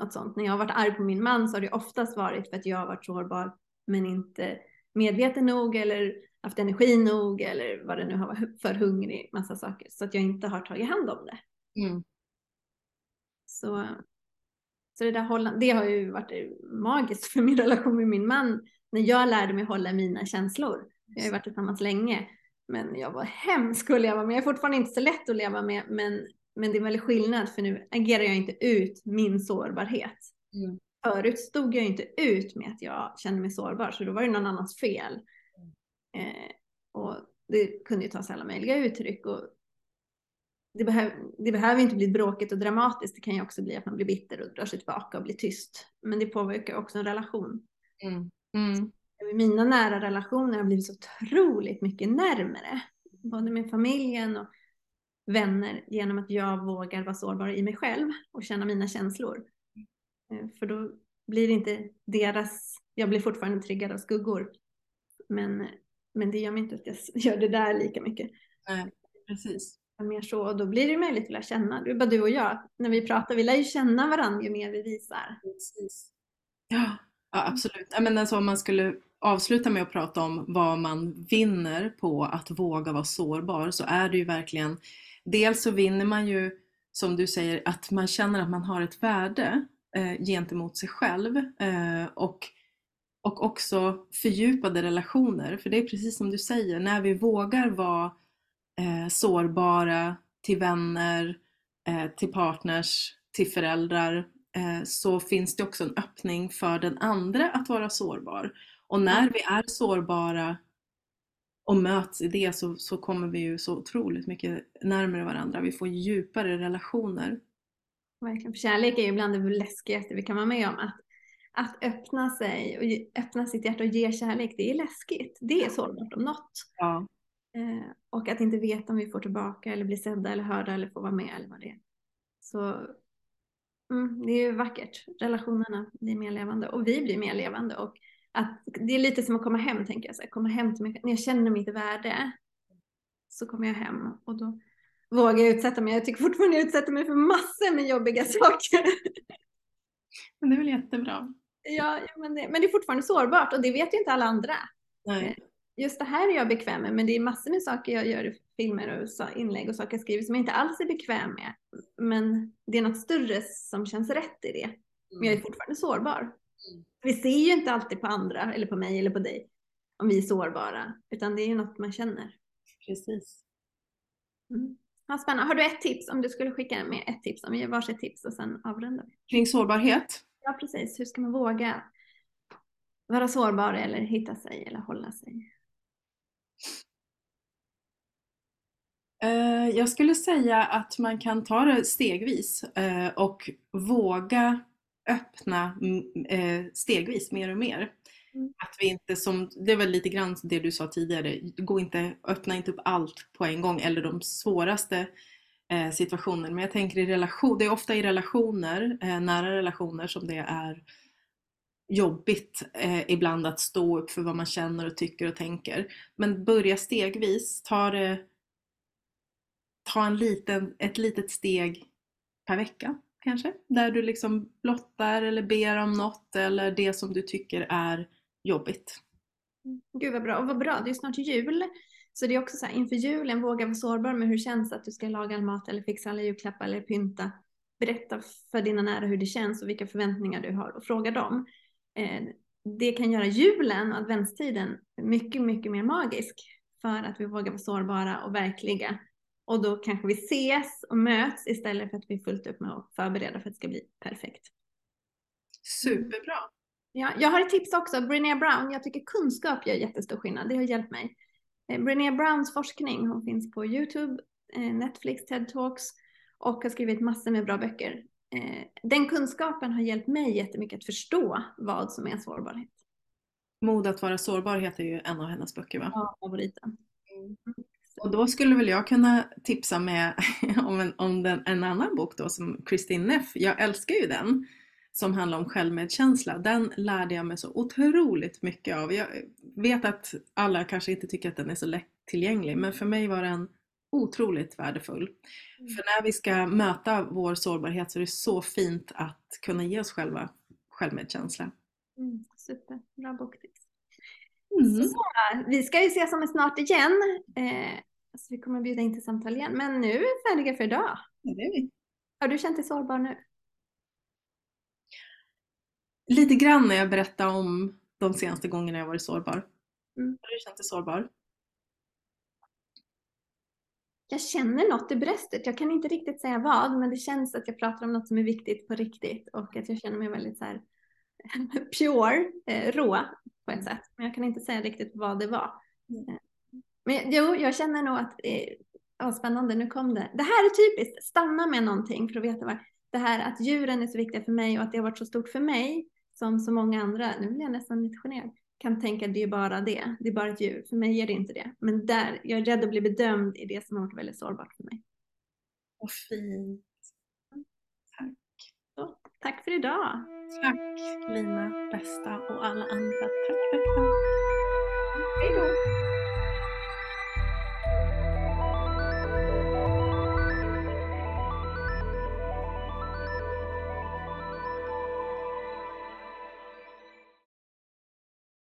något 0.00 0.12
sånt. 0.12 0.36
När 0.36 0.44
jag 0.44 0.52
har 0.52 0.58
varit 0.58 0.76
arg 0.76 0.94
på 0.94 1.02
min 1.02 1.22
man 1.22 1.48
så 1.48 1.56
har 1.56 1.60
det 1.60 1.70
oftast 1.70 2.16
varit 2.16 2.50
för 2.50 2.56
att 2.56 2.66
jag 2.66 2.78
har 2.78 2.86
varit 2.86 3.04
sårbar 3.04 3.56
men 3.86 4.06
inte 4.06 4.58
medveten 4.94 5.46
nog 5.46 5.76
eller 5.76 6.14
haft 6.42 6.58
energi 6.58 6.96
nog 6.96 7.40
eller 7.40 7.84
vad 7.84 7.98
det 7.98 8.04
nu 8.04 8.16
har 8.16 8.26
varit 8.26 8.60
för 8.62 8.74
hungrig, 8.74 9.30
massa 9.32 9.56
saker. 9.56 9.88
Så 9.90 10.04
att 10.04 10.14
jag 10.14 10.22
inte 10.22 10.48
har 10.48 10.60
tagit 10.60 10.88
hand 10.88 11.10
om 11.10 11.26
det. 11.26 11.38
Mm. 11.80 12.04
Så, 13.46 13.86
så 14.98 15.04
det 15.04 15.10
där 15.10 15.22
hålla, 15.22 15.52
det 15.52 15.70
har 15.70 15.84
ju 15.84 16.10
varit 16.10 16.62
magiskt 16.72 17.26
för 17.26 17.42
min 17.42 17.56
relation 17.60 17.96
med 17.96 18.08
min 18.08 18.26
man 18.26 18.66
när 18.92 19.00
jag 19.00 19.28
lärde 19.28 19.52
mig 19.52 19.64
hålla 19.64 19.92
mina 19.92 20.26
känslor. 20.26 20.88
Vi 21.06 21.20
har 21.20 21.26
ju 21.26 21.32
varit 21.32 21.44
tillsammans 21.44 21.80
länge. 21.80 22.28
Men 22.68 22.98
jag 22.98 23.10
var 23.10 23.24
hemsk 23.24 23.90
att 23.90 24.00
leva 24.00 24.26
med. 24.26 24.36
Jag 24.36 24.38
är 24.38 24.44
fortfarande 24.44 24.76
inte 24.76 24.90
så 24.90 25.00
lätt 25.00 25.28
att 25.28 25.36
leva 25.36 25.62
med. 25.62 25.82
Men, 25.88 26.26
men 26.56 26.72
det 26.72 26.78
är 26.78 26.82
väldigt 26.82 27.02
skillnad 27.02 27.48
för 27.48 27.62
nu 27.62 27.88
agerar 27.90 28.22
jag 28.22 28.36
inte 28.36 28.66
ut 28.66 29.02
min 29.04 29.40
sårbarhet. 29.40 30.18
Mm. 30.54 30.78
Förut 31.04 31.38
stod 31.38 31.74
jag 31.74 31.84
inte 31.84 32.22
ut 32.22 32.56
med 32.56 32.68
att 32.68 32.82
jag 32.82 33.14
kände 33.18 33.40
mig 33.40 33.50
sårbar. 33.50 33.90
Så 33.90 34.04
då 34.04 34.12
var 34.12 34.22
det 34.22 34.30
någon 34.30 34.46
annans 34.46 34.76
fel. 34.80 35.20
Eh, 36.12 36.50
och 36.92 37.16
det 37.48 37.84
kunde 37.84 38.04
ju 38.04 38.10
ta 38.10 38.22
sig 38.22 38.34
alla 38.34 38.44
möjliga 38.44 38.76
uttryck. 38.76 39.26
Och 39.26 39.40
det, 40.74 40.84
behöv, 40.84 41.12
det 41.38 41.52
behöver 41.52 41.82
inte 41.82 41.96
bli 41.96 42.08
bråkigt 42.08 42.52
och 42.52 42.58
dramatiskt. 42.58 43.14
Det 43.14 43.20
kan 43.20 43.34
ju 43.34 43.42
också 43.42 43.62
bli 43.62 43.76
att 43.76 43.86
man 43.86 43.96
blir 43.96 44.06
bitter 44.06 44.42
och 44.42 44.54
drar 44.54 44.64
sig 44.64 44.78
tillbaka 44.78 45.18
och 45.18 45.24
blir 45.24 45.34
tyst. 45.34 45.86
Men 46.02 46.18
det 46.18 46.26
påverkar 46.26 46.76
också 46.76 46.98
en 46.98 47.04
relation. 47.04 47.66
Mm. 48.02 48.30
Mm. 48.54 48.92
Mina 49.34 49.64
nära 49.64 50.00
relationer 50.00 50.58
har 50.58 50.64
blivit 50.64 50.86
så 50.86 50.92
otroligt 50.92 51.82
mycket 51.82 52.08
närmare. 52.08 52.82
Både 53.10 53.50
med 53.50 53.70
familjen 53.70 54.36
och 54.36 54.46
vänner 55.26 55.84
genom 55.86 56.18
att 56.18 56.30
jag 56.30 56.64
vågar 56.64 57.02
vara 57.02 57.14
sårbar 57.14 57.48
i 57.48 57.62
mig 57.62 57.76
själv 57.76 58.08
och 58.32 58.44
känna 58.44 58.66
mina 58.66 58.88
känslor. 58.88 59.44
Eh, 60.32 60.48
för 60.58 60.66
då 60.66 60.90
blir 61.26 61.48
det 61.48 61.54
inte 61.54 61.88
deras, 62.06 62.76
jag 62.94 63.08
blir 63.08 63.20
fortfarande 63.20 63.62
triggad 63.62 63.92
av 63.92 63.98
skuggor. 63.98 64.52
Men, 65.28 65.66
men 66.14 66.30
det 66.30 66.38
gör 66.38 66.50
mig 66.50 66.62
inte 66.62 66.74
att 66.74 66.86
jag 66.86 66.96
gör 67.14 67.36
det 67.36 67.48
där 67.48 67.74
lika 67.74 68.00
mycket. 68.00 68.30
Nej, 68.68 68.90
precis. 69.28 69.76
Mer 70.02 70.22
så, 70.22 70.46
och 70.46 70.56
då 70.56 70.66
blir 70.66 70.88
det 70.88 70.96
möjligt 70.96 71.24
att 71.24 71.30
lära 71.30 71.42
känna. 71.42 71.82
Det 71.82 71.90
är 71.90 71.94
bara 71.94 72.08
du 72.08 72.22
och 72.22 72.30
jag. 72.30 72.62
När 72.78 72.90
vi 72.90 73.06
pratar, 73.06 73.34
vi 73.34 73.42
lär 73.42 73.54
ju 73.54 73.64
känna 73.64 74.06
varandra 74.06 74.42
ju 74.42 74.50
mer 74.50 74.70
vi 74.70 74.82
visar. 74.82 75.40
Precis. 75.42 76.12
Ja, 76.68 76.96
Ja, 77.32 77.46
absolut. 77.46 77.88
Jag 77.90 78.02
menar, 78.02 78.20
alltså, 78.20 78.36
om 78.36 78.46
man 78.46 78.58
skulle 78.58 78.94
avsluta 79.18 79.70
med 79.70 79.82
att 79.82 79.92
prata 79.92 80.20
om 80.20 80.44
vad 80.48 80.78
man 80.78 81.26
vinner 81.30 81.88
på 81.88 82.24
att 82.24 82.50
våga 82.50 82.92
vara 82.92 83.04
sårbar 83.04 83.70
så 83.70 83.84
är 83.86 84.08
det 84.08 84.18
ju 84.18 84.24
verkligen 84.24 84.76
Dels 85.24 85.62
så 85.62 85.70
vinner 85.70 86.04
man 86.04 86.26
ju, 86.26 86.50
som 86.92 87.16
du 87.16 87.26
säger, 87.26 87.62
att 87.64 87.90
man 87.90 88.06
känner 88.06 88.42
att 88.42 88.50
man 88.50 88.62
har 88.62 88.82
ett 88.82 89.02
värde 89.02 89.66
eh, 89.96 90.24
gentemot 90.24 90.76
sig 90.76 90.88
själv 90.88 91.36
eh, 91.36 92.06
och, 92.14 92.48
och 93.22 93.42
också 93.42 94.06
fördjupade 94.22 94.82
relationer. 94.82 95.56
För 95.56 95.70
det 95.70 95.78
är 95.78 95.88
precis 95.88 96.18
som 96.18 96.30
du 96.30 96.38
säger, 96.38 96.80
när 96.80 97.00
vi 97.00 97.14
vågar 97.14 97.70
vara 97.70 98.12
eh, 98.80 99.08
sårbara 99.08 100.16
till 100.42 100.58
vänner, 100.58 101.38
eh, 101.88 102.06
till 102.16 102.32
partners, 102.32 103.14
till 103.32 103.52
föräldrar, 103.52 104.28
Eh, 104.56 104.84
så 104.84 105.20
finns 105.20 105.56
det 105.56 105.62
också 105.62 105.84
en 105.84 105.94
öppning 105.96 106.50
för 106.50 106.78
den 106.78 106.98
andra 106.98 107.50
att 107.50 107.68
vara 107.68 107.90
sårbar. 107.90 108.52
Och 108.86 109.00
när 109.00 109.20
mm. 109.20 109.32
vi 109.34 109.40
är 109.40 109.64
sårbara 109.66 110.56
och 111.64 111.76
möts 111.76 112.20
i 112.20 112.28
det 112.28 112.56
så, 112.56 112.76
så 112.76 112.98
kommer 112.98 113.28
vi 113.28 113.38
ju 113.38 113.58
så 113.58 113.76
otroligt 113.76 114.26
mycket 114.26 114.64
närmare 114.82 115.24
varandra. 115.24 115.60
Vi 115.60 115.72
får 115.72 115.88
djupare 115.88 116.58
relationer. 116.58 117.40
Verkligen, 118.20 118.52
för 118.52 118.58
kärlek 118.58 118.98
är 118.98 119.02
ju 119.02 119.12
bland 119.12 119.32
det 119.32 119.58
läskigaste 119.58 120.14
vi 120.14 120.22
kan 120.22 120.36
vara 120.36 120.46
med 120.46 120.68
om. 120.68 120.74
Att, 120.74 120.96
att 121.52 121.84
öppna 121.84 122.30
sig 122.30 122.78
och 122.78 123.22
öppna 123.22 123.46
sitt 123.46 123.64
hjärta 123.64 123.84
och 123.84 123.90
ge 123.90 124.12
kärlek, 124.12 124.54
det 124.56 124.70
är 124.70 124.74
läskigt. 124.74 125.38
Det 125.40 125.64
är 125.64 125.70
sårbart 125.70 126.14
om 126.14 126.22
något. 126.22 126.52
Ja. 126.76 127.06
Eh, 127.54 127.90
och 128.10 128.28
att 128.28 128.40
inte 128.40 128.56
veta 128.56 128.92
om 128.92 128.98
vi 128.98 129.10
får 129.10 129.20
tillbaka 129.20 129.72
eller 129.72 129.84
blir 129.84 129.96
sedda 129.96 130.30
eller 130.30 130.42
hörda 130.42 130.74
eller 130.74 130.90
får 130.90 131.00
vara 131.00 131.12
med 131.12 131.34
eller 131.36 131.48
vad 131.48 131.60
det 131.60 131.68
är. 131.68 131.78
Så 132.40 132.86
Mm, 133.90 134.26
det 134.26 134.32
är 134.32 134.46
ju 134.46 134.52
vackert. 134.52 135.04
Relationerna 135.20 135.90
blir 136.00 136.16
mer 136.16 136.30
levande 136.30 136.68
och 136.68 136.86
vi 136.86 137.02
blir 137.02 137.18
mer 137.18 137.34
levande. 137.34 137.76
Och 137.76 137.94
att, 138.32 138.62
det 138.64 138.94
är 138.94 138.98
lite 138.98 139.22
som 139.22 139.36
att 139.36 139.42
komma 139.42 139.58
hem, 139.58 139.86
tänker 139.86 140.08
jag. 140.08 140.16
Så 140.16 140.22
här, 140.22 140.28
komma 140.28 140.48
hem 140.48 140.74
till 140.74 140.82
mig. 140.82 141.00
När 141.02 141.10
jag 141.10 141.18
känner 141.18 141.50
mitt 141.50 141.68
värde 141.68 142.32
så 143.28 143.46
kommer 143.46 143.66
jag 143.66 143.74
hem 143.74 143.96
och 144.24 144.38
då 144.38 144.60
vågar 145.10 145.38
jag 145.38 145.48
utsätta 145.48 145.80
mig. 145.80 145.94
Jag 145.94 146.04
tycker 146.04 146.22
fortfarande 146.22 146.56
jag 146.56 146.66
utsätter 146.66 146.92
mig 146.92 147.04
för 147.04 147.14
massor 147.14 147.74
med 147.74 147.88
jobbiga 147.88 148.24
saker. 148.40 148.84
Men 150.40 150.50
det 150.50 150.56
är 150.56 150.58
väl 150.58 150.68
jättebra. 150.68 151.34
Ja, 151.62 152.00
men 152.16 152.34
det, 152.34 152.48
men 152.48 152.60
det 152.60 152.66
är 152.66 152.72
fortfarande 152.72 153.02
sårbart 153.02 153.52
och 153.52 153.62
det 153.62 153.72
vet 153.72 153.94
ju 153.94 153.98
inte 153.98 154.12
alla 154.12 154.24
andra. 154.24 154.54
Nej. 155.04 155.26
Eh, 155.26 155.44
just 155.76 155.98
det 155.98 156.04
här 156.04 156.28
är 156.28 156.36
jag 156.36 156.48
bekväm 156.48 156.82
med, 156.82 156.94
men 156.94 157.06
det 157.06 157.16
är 157.16 157.20
massor 157.20 157.50
med 157.50 157.62
saker 157.62 157.92
jag 157.92 158.06
gör 158.06 158.24
i 158.24 158.38
filmer 158.56 159.02
och 159.02 159.36
inlägg 159.36 159.68
och 159.68 159.76
saker 159.76 159.92
jag 159.92 160.00
skriver 160.00 160.22
som 160.22 160.34
jag 160.34 160.42
inte 160.42 160.52
alls 160.52 160.80
är 160.80 160.84
bekväm 160.84 161.34
med. 161.34 161.54
Men 161.96 162.52
det 162.66 162.78
är 162.78 162.82
något 162.82 162.98
större 162.98 163.42
som 163.42 163.86
känns 163.86 164.10
rätt 164.10 164.44
i 164.44 164.52
det. 164.52 164.70
Men 165.10 165.24
jag 165.24 165.32
är 165.32 165.36
mm. 165.36 165.42
fortfarande 165.42 165.76
sårbar. 165.76 166.20
Mm. 166.20 166.84
Vi 167.02 167.12
ser 167.12 167.46
ju 167.46 167.52
inte 167.52 167.72
alltid 167.72 168.00
på 168.00 168.06
andra, 168.06 168.54
eller 168.54 168.66
på 168.66 168.76
mig 168.76 168.98
eller 168.98 169.10
på 169.10 169.18
dig, 169.18 169.50
om 170.02 170.08
vi 170.08 170.18
är 170.18 170.22
sårbara, 170.22 170.94
utan 171.10 171.36
det 171.36 171.42
är 171.42 171.46
ju 171.46 171.54
något 171.54 171.78
man 171.78 171.92
känner. 171.92 172.36
Precis. 172.86 173.44
Mm. 174.50 174.76
Ja, 175.06 175.18
spännande. 175.18 175.44
Har 175.44 175.54
du 175.54 175.66
ett 175.66 175.80
tips 175.80 176.08
om 176.08 176.22
du 176.22 176.28
skulle 176.28 176.50
skicka 176.50 176.84
med 176.84 177.04
ett 177.06 177.22
tips? 177.22 177.44
Om 177.44 177.52
vi 177.52 177.58
ger 177.58 177.68
varsitt 177.68 177.98
tips 177.98 178.24
och 178.24 178.32
sen 178.32 178.60
avrundar 178.64 179.04
vi. 179.06 179.12
Kring 179.30 179.46
sårbarhet? 179.46 180.24
Ja, 180.42 180.52
precis. 180.60 181.00
Hur 181.00 181.04
ska 181.04 181.20
man 181.20 181.32
våga 181.32 181.82
vara 183.06 183.28
sårbar 183.28 183.74
eller 183.74 183.98
hitta 183.98 184.36
sig 184.36 184.64
eller 184.66 184.78
hålla 184.78 185.12
sig? 185.12 185.52
Eh, 189.22 189.68
jag 189.76 189.88
skulle 189.88 190.14
säga 190.14 190.62
att 190.62 190.98
man 190.98 191.18
kan 191.18 191.44
ta 191.44 191.64
det 191.64 191.84
stegvis 191.84 192.62
eh, 192.62 193.08
och 193.08 193.50
våga 193.72 194.60
öppna 195.08 195.78
mm, 195.80 196.26
eh, 196.26 196.72
stegvis 196.74 197.32
mer 197.32 197.50
och 197.50 197.58
mer. 197.58 197.92
Mm. 198.34 198.52
Att 198.56 198.76
vi 198.80 198.86
inte 198.86 199.16
som, 199.16 199.50
det 199.56 199.76
väl 199.76 199.90
lite 199.90 200.08
grann 200.08 200.36
det 200.42 200.60
du 200.60 200.72
sa 200.72 200.86
tidigare, 200.86 201.40
gå 201.42 201.80
inte, 201.80 202.12
öppna 202.24 202.56
inte 202.56 202.70
upp 202.70 202.80
allt 202.84 203.32
på 203.38 203.44
en 203.44 203.60
gång 203.60 203.80
eller 203.80 204.02
de 204.02 204.22
svåraste 204.22 205.06
Eh, 205.70 205.90
situationen. 205.90 206.54
Men 206.54 206.62
jag 206.62 206.70
tänker 206.70 206.98
i 206.98 207.06
relation, 207.06 207.58
det 207.58 207.64
är 207.64 207.72
ofta 207.72 207.94
i 207.94 208.02
relationer, 208.02 208.98
eh, 209.00 209.20
nära 209.20 209.56
relationer 209.56 210.06
som 210.06 210.26
det 210.26 210.36
är 210.48 210.84
jobbigt 211.88 212.62
eh, 212.74 213.10
ibland 213.10 213.46
att 213.46 213.60
stå 213.60 213.98
upp 213.98 214.10
för 214.10 214.22
vad 214.22 214.36
man 214.36 214.46
känner 214.46 214.86
och 214.86 214.96
tycker 214.96 215.28
och 215.28 215.36
tänker. 215.36 215.92
Men 216.16 216.44
börja 216.44 216.76
stegvis, 216.76 217.62
ta, 217.62 217.90
det, 217.90 218.18
ta 219.82 220.06
en 220.06 220.16
liten, 220.16 220.74
ett 220.78 220.98
litet 220.98 221.30
steg 221.30 221.84
per 222.46 222.56
vecka 222.56 222.98
kanske, 223.20 223.52
där 223.68 223.90
du 223.90 224.02
liksom 224.02 224.52
blottar 224.62 225.22
eller 225.22 225.42
ber 225.42 225.76
om 225.76 225.92
något 225.92 226.36
eller 226.36 226.72
det 226.72 226.92
som 226.92 227.12
du 227.12 227.22
tycker 227.22 227.66
är 227.68 228.08
jobbigt. 228.42 229.00
Mm. 229.64 229.80
Gud 229.92 230.12
vad 230.12 230.22
bra, 230.22 230.38
och 230.38 230.46
vad 230.46 230.58
bra, 230.58 230.80
det 230.84 230.90
är 230.90 230.94
snart 230.94 231.18
jul. 231.18 231.64
Så 232.12 232.26
det 232.26 232.34
är 232.34 232.42
också 232.42 232.56
så 232.56 232.66
här, 232.66 232.72
inför 232.72 232.96
julen, 232.96 233.42
våga 233.42 233.64
vara 233.64 233.74
sårbar 233.74 234.12
med 234.12 234.28
hur 234.28 234.34
det 234.34 234.42
känns 234.42 234.72
att 234.72 234.84
du 234.84 234.92
ska 234.92 235.08
laga 235.08 235.36
all 235.36 235.42
mat 235.42 235.68
eller 235.68 235.82
fixa 235.82 236.10
alla 236.10 236.22
julklappar 236.22 236.64
eller 236.64 236.80
pynta. 236.80 237.30
Berätta 237.80 238.20
för 238.50 238.62
dina 238.62 238.82
nära 238.82 239.06
hur 239.06 239.16
det 239.16 239.26
känns 239.26 239.62
och 239.62 239.68
vilka 239.68 239.86
förväntningar 239.86 240.40
du 240.40 240.52
har 240.52 240.76
och 240.76 240.84
fråga 240.84 241.10
dem. 241.10 241.46
Eh, 241.94 242.22
det 242.78 242.92
kan 242.92 243.12
göra 243.12 243.26
julen 243.26 243.92
och 243.92 243.98
adventstiden 243.98 244.78
mycket, 245.02 245.42
mycket 245.42 245.72
mer 245.72 245.82
magisk 245.82 246.34
för 246.80 247.02
att 247.02 247.16
vi 247.18 247.24
vågar 247.24 247.50
vara 247.50 247.58
sårbara 247.58 248.24
och 248.24 248.34
verkliga. 248.34 248.98
Och 249.44 249.62
då 249.62 249.76
kanske 249.76 250.06
vi 250.06 250.14
ses 250.14 250.84
och 250.88 250.98
möts 250.98 251.46
istället 251.46 251.90
för 251.90 251.96
att 251.96 252.04
vi 252.08 252.14
är 252.14 252.18
fullt 252.18 252.46
upp 252.46 252.60
med 252.60 252.70
att 252.70 252.92
förbereda 252.96 253.32
för 253.32 253.38
att 253.38 253.44
det 253.44 253.54
ska 253.54 253.68
bli 253.68 253.80
perfekt. 254.00 254.46
Superbra! 255.62 256.38
Ja, 256.92 257.12
jag 257.18 257.28
har 257.28 257.40
ett 257.40 257.50
tips 257.50 257.72
också, 257.72 258.00
Brené 258.00 258.34
Brown. 258.34 258.70
Jag 258.70 258.82
tycker 258.82 259.00
kunskap 259.06 259.66
gör 259.66 259.74
jättestor 259.74 260.16
skillnad. 260.16 260.48
Det 260.48 260.56
har 260.56 260.62
hjälpt 260.62 260.90
mig. 260.90 261.16
Eh, 261.70 261.80
Brené 261.80 262.12
Browns 262.12 262.54
forskning, 262.54 263.06
hon 263.06 263.22
finns 263.22 263.50
på 263.50 263.66
Youtube, 263.66 264.22
eh, 264.52 264.74
Netflix, 264.74 265.26
TED 265.26 265.48
Talks 265.48 265.84
och 266.38 266.62
har 266.62 266.70
skrivit 266.70 267.00
massor 267.00 267.30
med 267.30 267.44
bra 267.44 267.58
böcker 267.58 268.04
eh, 268.34 268.66
den 268.82 269.08
kunskapen 269.08 269.72
har 269.72 269.82
hjälpt 269.82 270.08
mig 270.08 270.36
jättemycket 270.36 270.76
att 270.76 270.84
förstå 270.84 271.42
vad 271.58 271.92
som 271.92 272.06
är 272.06 272.16
sårbarhet. 272.18 272.68
Mod 273.60 273.86
att 273.86 274.02
vara 274.02 274.18
sårbar 274.18 274.58
heter 274.58 274.84
ju 274.84 275.00
en 275.04 275.20
av 275.20 275.26
hennes 275.26 275.54
böcker 275.54 275.78
va? 275.78 275.90
Ja, 275.94 276.16
favoriten. 276.20 276.76
Mm. 277.16 277.36
Och 278.00 278.10
då 278.10 278.26
skulle 278.26 278.56
väl 278.56 278.68
jag 278.68 278.86
kunna 278.86 279.24
tipsa 279.44 279.78
med 279.78 280.14
om, 280.66 280.80
en, 280.80 280.94
om 280.96 281.22
den, 281.22 281.42
en 281.46 281.64
annan 281.64 281.96
bok 281.96 282.16
då 282.16 282.28
som 282.28 282.62
Christine 282.68 283.06
Neff, 283.06 283.32
jag 283.34 283.60
älskar 283.60 283.94
ju 283.94 284.06
den, 284.06 284.46
som 284.92 285.14
handlar 285.14 285.38
om 285.38 285.44
självmedkänsla. 285.44 286.38
Den 286.38 286.72
lärde 286.76 287.14
jag 287.14 287.26
mig 287.26 287.36
så 287.36 287.52
otroligt 287.54 288.42
mycket 288.42 288.76
av. 288.76 288.92
Jag 288.92 289.06
vet 289.56 289.84
att 289.84 290.14
alla 290.34 290.64
kanske 290.64 290.92
inte 290.92 291.06
tycker 291.06 291.28
att 291.28 291.36
den 291.36 291.50
är 291.50 291.54
så 291.54 291.66
lättillgänglig 291.66 292.56
men 292.56 292.72
för 292.72 292.86
mig 292.86 293.06
var 293.06 293.22
den 293.22 293.48
otroligt 293.92 294.58
värdefull. 294.58 295.02
Mm. 295.58 295.74
För 295.74 295.84
när 295.84 296.02
vi 296.02 296.12
ska 296.12 296.46
möta 296.46 297.02
vår 297.02 297.34
sårbarhet 297.34 297.90
så 297.90 297.98
är 297.98 298.00
det 298.00 298.06
så 298.06 298.42
fint 298.42 298.92
att 298.94 299.38
kunna 299.42 299.64
ge 299.64 299.80
oss 299.80 299.92
själva 299.92 300.30
självmedkänsla. 300.68 301.50
Mm, 301.98 302.24
super, 302.36 302.80
bra 302.96 303.12
boktips. 303.12 303.60
Mm. 304.60 304.82
Så, 304.82 305.02
vi 305.46 305.62
ska 305.62 305.82
ju 305.82 305.86
ses 305.86 306.12
om 306.12 306.26
snart 306.26 306.58
igen. 306.58 306.92
Eh, 307.36 307.80
så 308.18 308.26
vi 308.30 308.38
kommer 308.38 308.60
bjuda 308.60 308.82
in 308.82 308.92
till 308.94 309.04
samtal 309.04 309.36
igen. 309.36 309.52
Men 309.52 309.80
nu 309.80 309.90
är 309.90 309.98
vi 309.98 310.06
färdiga 310.30 310.56
för 310.56 310.64
idag. 310.64 310.98
Ja, 311.22 311.34
det 311.34 311.42
är 311.42 311.52
vi. 311.52 311.70
Har 312.20 312.28
du 312.28 312.38
känt 312.38 312.56
dig 312.56 312.64
sårbar 312.64 312.98
nu? 312.98 313.16
Lite 316.10 316.34
grann 316.34 316.68
när 316.68 316.74
jag 316.74 316.90
berättar 316.90 317.26
om 317.26 317.78
de 317.98 318.14
senaste 318.14 318.48
gångerna 318.48 318.78
jag 318.78 318.86
varit 318.86 319.02
sårbar. 319.02 319.46
Mm. 319.96 320.18
Har 320.22 320.30
du 320.30 320.38
känt 320.44 320.56
dig 320.56 320.64
sårbar? 320.64 321.08
Jag 324.08 324.20
känner 324.20 324.68
något 324.68 324.92
i 324.92 324.96
bröstet. 324.96 325.46
Jag 325.46 325.58
kan 325.58 325.70
inte 325.70 325.88
riktigt 325.88 326.20
säga 326.20 326.38
vad, 326.38 326.78
men 326.78 326.90
det 326.90 326.96
känns 326.96 327.34
att 327.34 327.48
jag 327.48 327.58
pratar 327.58 327.86
om 327.86 327.92
något 327.92 328.08
som 328.08 328.18
är 328.18 328.22
viktigt 328.22 328.68
på 328.68 328.74
riktigt 328.74 329.28
och 329.32 329.56
att 329.56 329.68
jag 329.68 329.78
känner 329.78 329.98
mig 329.98 330.08
väldigt 330.08 330.38
så 330.38 330.44
här 330.44 330.60
pure, 331.78 332.32
eh, 332.46 332.72
rå 332.72 332.98
på 333.44 333.52
ett 333.52 333.64
sätt. 333.64 333.82
Men 333.96 334.06
jag 334.06 334.14
kan 334.14 334.24
inte 334.24 334.40
säga 334.40 334.60
riktigt 334.60 334.92
vad 334.94 335.18
det 335.18 335.26
var. 335.26 335.52
Mm. 335.88 336.18
Men 336.84 337.12
jo, 337.12 337.34
jag 337.34 337.54
känner 337.54 337.82
nog 337.82 337.98
att, 337.98 338.20
eh, 338.24 338.48
ja, 338.98 339.12
spännande, 339.12 339.54
nu 339.54 339.66
kom 339.66 339.94
det. 339.94 340.10
Det 340.14 340.22
här 340.22 340.44
är 340.44 340.76
typiskt, 340.76 341.04
stanna 341.04 341.46
med 341.46 341.62
någonting 341.62 342.08
för 342.08 342.18
att 342.18 342.24
veta 342.24 342.46
vad. 342.46 342.56
Det 342.90 342.98
här 342.98 343.32
att 343.32 343.40
djuren 343.40 343.82
är 343.82 343.86
så 343.86 343.98
viktiga 343.98 344.24
för 344.24 344.32
mig 344.32 344.58
och 344.58 344.64
att 344.64 344.72
det 344.72 344.78
har 344.78 344.82
varit 344.82 344.98
så 344.98 345.06
stort 345.06 345.28
för 345.28 345.40
mig 345.40 345.88
som 346.20 346.38
så 346.38 346.52
många 346.52 346.82
andra, 346.82 347.14
nu 347.20 347.30
blir 347.30 347.40
jag 347.40 347.52
nästan 347.52 347.82
lite 347.82 347.96
generad, 347.96 348.30
kan 348.58 348.80
tänka 348.80 349.06
det 349.06 349.22
är 349.22 349.26
bara 349.26 349.60
det, 349.60 349.96
det 350.00 350.08
är 350.08 350.12
bara 350.12 350.28
ett 350.28 350.40
djur, 350.40 350.64
för 350.68 350.76
mig 350.76 351.00
är 351.00 351.06
det 351.06 351.12
inte 351.12 351.32
det. 351.32 351.54
Men 351.58 351.86
där, 351.86 352.20
jag 352.24 352.40
är 352.40 352.44
rädd 352.44 352.64
att 352.64 352.70
bli 352.70 352.80
bedömd 352.80 353.36
i 353.36 353.46
det 353.46 353.66
som 353.66 353.76
har 353.76 353.84
varit 353.84 353.98
väldigt 353.98 354.18
sårbart 354.18 354.54
för 354.56 354.64
mig. 354.64 354.82
Vad 355.78 355.90
fint. 355.90 356.64
Tack. 357.98 358.14
Så, 358.74 358.98
tack 359.18 359.44
för 359.44 359.50
idag. 359.50 360.04
Tack 360.42 360.80
Lina, 361.10 361.68
bästa 361.72 362.18
och 362.18 362.46
alla 362.46 362.64
andra. 362.64 363.00
Tack, 363.00 363.40
tack, 363.50 363.62
tack. 363.76 363.86
Hej 365.22 365.34
då. 365.34 365.89